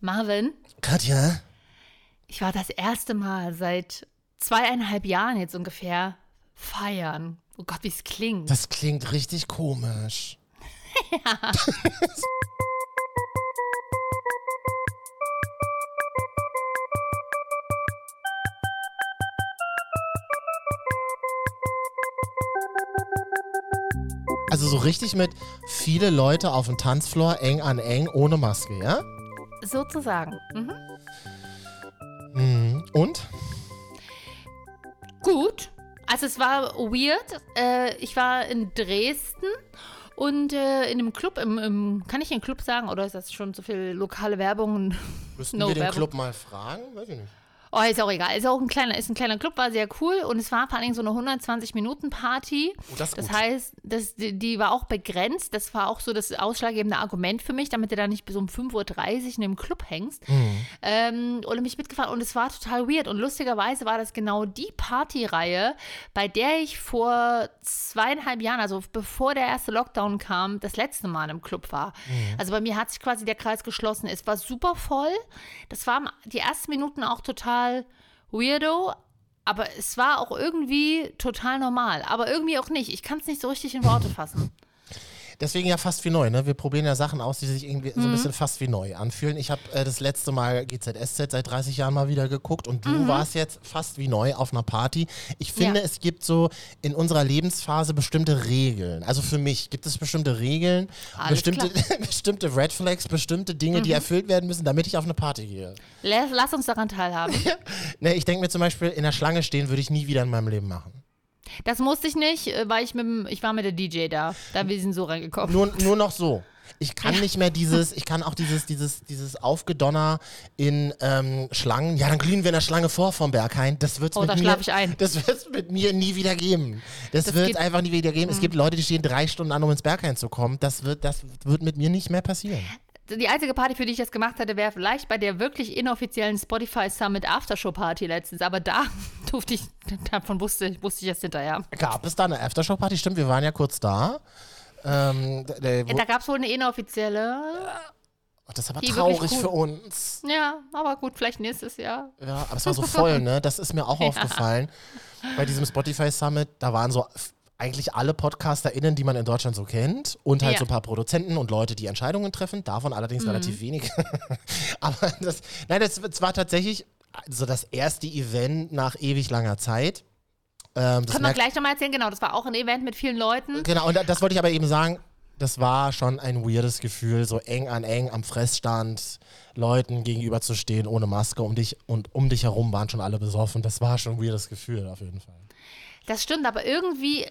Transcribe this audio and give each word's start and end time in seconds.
Marvin, 0.00 0.52
Katja? 0.80 1.40
ich 2.28 2.40
war 2.40 2.52
das 2.52 2.70
erste 2.70 3.14
Mal 3.14 3.54
seit 3.54 4.06
zweieinhalb 4.38 5.04
Jahren 5.04 5.38
jetzt 5.38 5.54
ungefähr 5.54 6.16
feiern. 6.54 7.38
Oh 7.56 7.64
Gott, 7.64 7.78
wie 7.82 7.88
es 7.88 8.04
klingt. 8.04 8.48
Das 8.48 8.68
klingt 8.68 9.10
richtig 9.12 9.48
komisch. 9.48 10.38
Also 24.50 24.66
so 24.66 24.78
richtig 24.78 25.14
mit 25.14 25.30
viele 25.66 26.08
Leute 26.08 26.52
auf 26.52 26.66
dem 26.66 26.78
Tanzfloor, 26.78 27.42
eng 27.42 27.60
an 27.60 27.78
eng, 27.78 28.08
ohne 28.08 28.38
Maske, 28.38 28.78
ja? 28.78 29.02
Sozusagen. 29.62 30.38
Mhm. 30.54 30.72
Mhm. 32.34 32.84
Und? 32.92 33.26
Gut. 35.22 35.70
Also 36.06 36.26
es 36.26 36.38
war 36.38 36.74
weird. 36.76 37.40
Äh, 37.56 37.96
ich 37.96 38.16
war 38.16 38.46
in 38.46 38.72
Dresden 38.74 39.46
und 40.16 40.52
äh, 40.52 40.90
in 40.90 40.98
einem 40.98 41.12
Club, 41.12 41.38
im, 41.38 41.58
im, 41.58 42.04
kann 42.08 42.20
ich 42.20 42.28
den 42.28 42.40
Club 42.40 42.62
sagen 42.62 42.88
oder 42.88 43.04
ist 43.04 43.14
das 43.14 43.32
schon 43.32 43.54
zu 43.54 43.62
viel 43.62 43.92
lokale 43.94 44.38
Werbung? 44.38 44.94
Müssten 45.36 45.58
No 45.58 45.68
wir 45.68 45.74
den 45.74 45.82
Werbung. 45.82 45.96
Club 45.96 46.14
mal 46.14 46.32
fragen? 46.32 46.82
Weiß 46.94 47.08
ich 47.08 47.18
nicht. 47.18 47.32
Oh, 47.70 47.80
ist 47.82 48.00
auch 48.00 48.10
egal. 48.10 48.36
Ist 48.36 48.46
auch 48.46 48.60
ein 48.60 48.68
kleiner, 48.68 48.96
ist 48.96 49.10
ein 49.10 49.14
kleiner 49.14 49.38
Club, 49.38 49.56
war 49.56 49.70
sehr 49.70 49.88
cool 50.00 50.16
und 50.26 50.38
es 50.38 50.50
war 50.50 50.66
vor 50.68 50.78
allen 50.78 50.92
Dingen 50.92 50.94
so 50.94 51.02
eine 51.02 51.10
120-Minuten-Party. 51.10 52.74
Oh, 52.76 52.94
das 52.96 53.10
Das 53.12 53.30
heißt, 53.30 53.74
das, 53.82 54.14
die, 54.14 54.38
die 54.38 54.58
war 54.58 54.72
auch 54.72 54.84
begrenzt. 54.84 55.54
Das 55.54 55.74
war 55.74 55.88
auch 55.88 56.00
so 56.00 56.12
das 56.12 56.32
ausschlaggebende 56.32 56.96
Argument 56.96 57.42
für 57.42 57.52
mich, 57.52 57.68
damit 57.68 57.92
du 57.92 57.96
da 57.96 58.08
nicht 58.08 58.24
bis 58.24 58.36
um 58.36 58.46
5.30 58.46 58.72
Uhr 58.74 59.34
in 59.36 59.40
dem 59.42 59.56
Club 59.56 59.84
hängst. 59.88 60.26
Mhm. 60.28 60.66
Ähm, 60.82 61.40
und 61.44 61.62
mich 61.62 61.76
mitgefahren 61.76 62.12
und 62.12 62.22
es 62.22 62.34
war 62.34 62.48
total 62.50 62.88
weird. 62.88 63.08
Und 63.08 63.18
lustigerweise 63.18 63.84
war 63.84 63.98
das 63.98 64.12
genau 64.12 64.44
die 64.44 64.72
Partyreihe, 64.76 65.74
bei 66.14 66.28
der 66.28 66.60
ich 66.62 66.78
vor 66.78 67.48
zweieinhalb 67.62 68.40
Jahren, 68.40 68.60
also 68.60 68.82
bevor 68.92 69.34
der 69.34 69.46
erste 69.46 69.72
Lockdown 69.72 70.18
kam, 70.18 70.60
das 70.60 70.76
letzte 70.76 71.08
Mal 71.08 71.28
im 71.30 71.42
Club 71.42 71.70
war. 71.72 71.92
Also 72.38 72.52
bei 72.52 72.60
mir 72.60 72.76
hat 72.76 72.90
sich 72.90 73.00
quasi 73.00 73.24
der 73.24 73.34
Kreis 73.34 73.62
geschlossen. 73.62 74.06
Es 74.06 74.26
war 74.26 74.36
super 74.36 74.74
voll. 74.74 75.12
Das 75.68 75.86
waren 75.86 76.08
die 76.24 76.38
ersten 76.38 76.70
Minuten 76.70 77.02
auch 77.02 77.20
total 77.20 77.57
weirdo. 78.30 78.92
Aber 79.44 79.66
es 79.78 79.96
war 79.96 80.20
auch 80.20 80.30
irgendwie 80.36 81.10
total 81.16 81.58
normal. 81.58 82.02
Aber 82.06 82.30
irgendwie 82.30 82.58
auch 82.58 82.68
nicht. 82.68 82.92
Ich 82.92 83.02
kann 83.02 83.18
es 83.18 83.26
nicht 83.26 83.40
so 83.40 83.48
richtig 83.48 83.74
in 83.74 83.84
Worte 83.84 84.08
fassen. 84.08 84.50
Deswegen 85.40 85.68
ja 85.68 85.76
fast 85.76 86.04
wie 86.04 86.10
neu, 86.10 86.30
ne? 86.30 86.46
Wir 86.46 86.54
probieren 86.54 86.84
ja 86.84 86.96
Sachen 86.96 87.20
aus, 87.20 87.38
die 87.38 87.46
sich 87.46 87.62
irgendwie 87.64 87.92
Mhm. 87.94 88.00
so 88.02 88.08
ein 88.08 88.10
bisschen 88.12 88.32
fast 88.32 88.60
wie 88.60 88.66
neu 88.66 88.96
anfühlen. 88.96 89.36
Ich 89.36 89.52
habe 89.52 89.60
äh, 89.72 89.84
das 89.84 90.00
letzte 90.00 90.32
Mal 90.32 90.66
GZSZ 90.66 91.30
seit 91.30 91.46
30 91.48 91.76
Jahren 91.76 91.94
mal 91.94 92.08
wieder 92.08 92.28
geguckt 92.28 92.66
und 92.66 92.84
du 92.84 92.88
Mhm. 92.90 93.06
warst 93.08 93.36
jetzt 93.36 93.60
fast 93.62 93.98
wie 93.98 94.08
neu 94.08 94.34
auf 94.34 94.52
einer 94.52 94.64
Party. 94.64 95.06
Ich 95.38 95.52
finde, 95.52 95.78
Ja. 95.78 95.84
es 95.86 96.00
gibt 96.00 96.24
so 96.24 96.50
in 96.82 96.92
unserer 96.92 97.22
Lebensphase 97.22 97.94
bestimmte 97.94 98.46
Regeln. 98.46 99.04
Also 99.04 99.22
für 99.22 99.38
mich 99.38 99.70
gibt 99.70 99.86
es 99.86 99.96
bestimmte 99.96 100.40
Regeln, 100.40 100.88
Alles 101.16 101.44
Mhm. 101.46 101.52
bestimmte, 101.56 101.70
bestimmte 102.00 102.56
Red 102.56 102.72
Flags, 102.72 103.06
bestimmte 103.06 103.54
Dinge, 103.54 103.80
die 103.80 103.92
erfüllt 103.92 104.26
werden 104.26 104.48
müssen, 104.48 104.64
damit 104.64 104.88
ich 104.88 104.96
auf 104.96 105.04
eine 105.04 105.14
Party 105.14 105.46
gehe. 105.46 105.74
Lass, 106.02 106.30
lass 106.32 106.52
uns 106.52 106.66
daran 106.66 106.88
teilhaben. 106.88 107.32
Ne, 108.00 108.14
ich 108.14 108.24
denke 108.24 108.40
mir 108.40 108.48
zum 108.48 108.60
Beispiel, 108.60 108.88
in 108.88 109.02
der 109.04 109.12
Schlange 109.12 109.42
stehen 109.44 109.68
würde 109.68 109.80
ich 109.80 109.90
nie 109.90 110.06
wieder 110.08 110.22
in 110.22 110.30
meinem 110.30 110.48
Leben 110.48 110.66
machen. 110.68 110.92
Das 111.64 111.78
musste 111.78 112.06
ich 112.08 112.14
nicht, 112.16 112.48
äh, 112.48 112.68
weil 112.68 112.84
ich 112.84 112.94
mit 112.94 113.04
dem, 113.04 113.26
ich 113.28 113.42
war 113.42 113.52
mit 113.52 113.64
der 113.64 113.72
DJ 113.72 114.08
da. 114.08 114.34
Da 114.52 114.66
wir 114.68 114.80
sind 114.80 114.92
so 114.92 115.04
reingekommen. 115.04 115.52
Nur, 115.54 115.72
nur 115.82 115.96
noch 115.96 116.10
so. 116.10 116.42
Ich 116.80 116.94
kann 116.94 117.18
nicht 117.18 117.38
mehr 117.38 117.50
dieses, 117.50 117.92
ich 117.92 118.04
kann 118.04 118.22
auch 118.22 118.34
dieses, 118.34 118.66
dieses, 118.66 119.02
dieses 119.02 119.36
Aufgedonner 119.36 120.18
in 120.56 120.92
ähm, 121.00 121.48
Schlangen. 121.50 121.96
Ja, 121.96 122.08
dann 122.08 122.18
glühen 122.18 122.44
wir 122.44 122.50
in 122.50 122.54
der 122.54 122.60
Schlange 122.60 122.88
vor 122.88 123.12
vom 123.12 123.30
Berghain. 123.30 123.78
Das 123.78 124.00
wird's 124.00 124.16
Oh, 124.16 124.20
mit 124.20 124.30
da 124.30 124.34
mir. 124.34 124.42
schlaf 124.42 124.60
ich 124.60 124.72
ein. 124.72 124.94
Das 124.98 125.14
wird's 125.26 125.48
mit 125.50 125.72
mir 125.72 125.92
nie 125.92 126.14
wieder 126.14 126.36
geben. 126.36 126.82
Das, 127.12 127.24
Das 127.24 127.34
wird 127.34 127.50
Mhm. 127.50 127.56
einfach 127.56 127.80
nie 127.80 127.90
wieder 127.90 128.12
geben. 128.12 128.30
Es 128.30 128.40
gibt 128.40 128.54
Leute, 128.54 128.76
die 128.76 128.82
stehen 128.82 129.02
drei 129.02 129.26
Stunden 129.26 129.50
an, 129.52 129.62
um 129.62 129.70
ins 129.70 129.82
Berghain 129.82 130.16
zu 130.16 130.28
kommen. 130.28 130.58
Das 130.60 130.84
wird, 130.84 131.04
das 131.04 131.22
wird 131.44 131.62
mit 131.62 131.76
mir 131.78 131.88
nicht 131.90 132.10
mehr 132.10 132.22
passieren. 132.22 132.60
Die 133.10 133.28
einzige 133.28 133.54
Party, 133.54 133.74
für 133.74 133.86
die 133.86 133.92
ich 133.92 133.98
das 133.98 134.10
gemacht 134.10 134.38
hätte, 134.38 134.56
wäre 134.56 134.70
vielleicht 134.72 135.08
bei 135.08 135.16
der 135.18 135.38
wirklich 135.38 135.76
inoffiziellen 135.76 136.36
Spotify 136.38 136.90
Summit 136.90 137.28
Aftershow 137.28 137.72
Party 137.72 138.06
letztens. 138.06 138.42
Aber 138.42 138.60
da 138.60 138.84
durfte 139.30 139.54
ich, 139.54 139.62
davon 140.10 140.40
wusste, 140.40 140.76
wusste 140.82 141.02
ich 141.02 141.08
erst 141.08 141.22
hinterher. 141.22 141.62
Gab 141.78 142.04
es 142.04 142.14
da 142.14 142.24
eine 142.24 142.40
Aftershow-Party? 142.40 142.98
Stimmt, 142.98 143.16
wir 143.16 143.28
waren 143.28 143.42
ja 143.44 143.52
kurz 143.52 143.80
da. 143.80 144.20
Ähm, 144.84 145.44
d- 145.46 145.60
d- 145.60 145.84
wo, 145.88 145.96
Da 145.96 146.04
gab 146.04 146.20
es 146.20 146.28
wohl 146.28 146.36
eine 146.36 146.48
inoffizielle. 146.52 147.40
oh, 148.46 148.50
das 148.54 148.64
ist 148.66 148.70
aber 148.70 148.80
die 148.80 148.92
traurig 148.92 149.30
für 149.36 149.48
uns. 149.48 150.22
Ja, 150.28 150.58
aber 150.72 150.96
gut, 150.96 151.14
vielleicht 151.16 151.40
nächstes 151.40 151.76
Jahr. 151.78 152.10
Ja, 152.20 152.46
aber 152.48 152.56
es 152.56 152.66
war 152.66 152.74
so 152.74 152.82
voll, 152.82 153.20
ne? 153.20 153.40
Das 153.40 153.58
ist 153.58 153.72
mir 153.74 153.86
auch 153.86 154.00
aufgefallen. 154.02 154.70
Bei 155.36 155.44
diesem 155.44 155.64
Spotify 155.66 156.10
Summit, 156.10 156.48
da 156.58 156.72
waren 156.72 156.90
so 156.92 157.06
eigentlich 157.58 157.94
alle 157.94 158.14
PodcasterInnen, 158.14 158.94
die 158.94 159.02
man 159.04 159.16
in 159.16 159.24
Deutschland 159.24 159.56
so 159.56 159.64
kennt 159.64 160.16
und 160.22 160.42
halt 160.42 160.54
Ja. 160.54 160.58
so 160.60 160.64
ein 160.64 160.68
paar 160.68 160.80
Produzenten 160.80 161.36
und 161.36 161.50
Leute, 161.50 161.74
die 161.74 161.86
Entscheidungen 161.86 162.30
treffen, 162.30 162.62
davon 162.62 162.92
allerdings 162.92 163.24
Mhm. 163.24 163.30
relativ 163.30 163.60
wenig. 163.60 163.90
aber 164.80 165.12
das, 165.20 165.40
nein, 165.68 165.80
das, 165.80 166.00
das 166.00 166.22
war 166.22 166.32
tatsächlich 166.32 166.86
so 167.28 167.46
das 167.46 167.64
erste 167.64 168.06
Event 168.06 168.70
nach 168.72 168.94
ewig 169.00 169.28
langer 169.30 169.58
Zeit. 169.58 170.04
Ähm, 170.76 171.04
das 171.04 171.14
Können 171.16 171.26
wir 171.26 171.32
gleich 171.34 171.54
nochmal 171.54 171.72
erzählen? 171.72 171.90
Genau, 171.90 172.10
das 172.10 172.22
war 172.22 172.34
auch 172.34 172.46
ein 172.46 172.54
Event 172.54 172.84
mit 172.84 172.94
vielen 172.94 173.16
Leuten. 173.16 173.64
Genau, 173.64 173.88
und 173.88 173.94
da- 173.96 174.04
das 174.04 174.22
wollte 174.22 174.34
ich 174.34 174.38
aber 174.38 174.50
eben 174.50 174.68
sagen, 174.68 175.00
das 175.38 175.58
war 175.58 175.92
schon 175.92 176.20
ein 176.20 176.44
weirdes 176.44 176.78
Gefühl, 176.78 177.24
so 177.26 177.38
eng 177.38 177.68
an 177.68 177.82
eng 177.82 178.10
am 178.10 178.22
Fressstand 178.24 179.18
Leuten 179.54 180.04
gegenüber 180.04 180.40
zu 180.40 180.54
stehen 180.54 180.86
ohne 180.86 181.06
Maske 181.08 181.42
um 181.42 181.54
dich 181.56 181.76
und 181.86 182.14
um 182.14 182.28
dich 182.28 182.44
herum 182.44 182.72
waren 182.72 182.88
schon 182.88 183.00
alle 183.00 183.18
besoffen. 183.18 183.62
Das 183.62 183.80
war 183.80 183.98
schon 183.98 184.14
ein 184.14 184.22
weirdes 184.22 184.48
Gefühl 184.48 184.86
auf 184.88 185.00
jeden 185.00 185.20
Fall. 185.20 185.34
Das 186.06 186.22
stimmt, 186.22 186.46
aber 186.46 186.64
irgendwie 186.64 187.26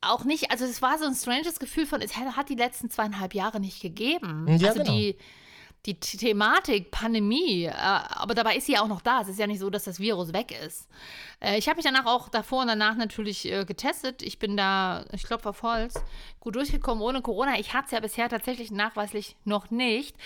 auch 0.00 0.24
nicht. 0.24 0.50
Also, 0.50 0.64
es 0.64 0.80
war 0.82 0.98
so 0.98 1.04
ein 1.06 1.14
stranges 1.14 1.58
Gefühl 1.58 1.86
von, 1.86 2.00
es 2.02 2.16
hat 2.16 2.48
die 2.48 2.54
letzten 2.54 2.90
zweieinhalb 2.90 3.34
Jahre 3.34 3.60
nicht 3.60 3.80
gegeben. 3.82 4.46
Ja, 4.58 4.68
also, 4.68 4.82
genau. 4.82 4.92
die, 4.92 5.16
die 5.86 5.96
The- 6.02 6.18
Thematik, 6.18 6.90
Pandemie, 6.90 7.64
äh, 7.64 7.70
aber 7.72 8.34
dabei 8.34 8.56
ist 8.56 8.66
sie 8.66 8.72
ja 8.72 8.82
auch 8.82 8.88
noch 8.88 9.00
da. 9.00 9.22
Es 9.22 9.28
ist 9.28 9.38
ja 9.38 9.46
nicht 9.46 9.60
so, 9.60 9.70
dass 9.70 9.84
das 9.84 9.98
Virus 9.98 10.32
weg 10.34 10.52
ist. 10.66 10.88
Äh, 11.40 11.56
ich 11.58 11.68
habe 11.68 11.76
mich 11.76 11.86
danach 11.86 12.04
auch 12.04 12.28
davor 12.28 12.60
und 12.62 12.68
danach 12.68 12.96
natürlich 12.96 13.50
äh, 13.50 13.64
getestet. 13.64 14.20
Ich 14.22 14.38
bin 14.38 14.56
da, 14.58 15.06
ich 15.12 15.22
klopfe 15.22 15.48
auf 15.48 15.62
Holz, 15.62 15.94
gut 16.38 16.54
durchgekommen 16.56 17.02
ohne 17.02 17.22
Corona. 17.22 17.58
Ich 17.58 17.72
hatte 17.72 17.86
es 17.86 17.90
ja 17.92 18.00
bisher 18.00 18.28
tatsächlich 18.28 18.70
nachweislich 18.70 19.36
noch 19.44 19.70
nicht. 19.70 20.16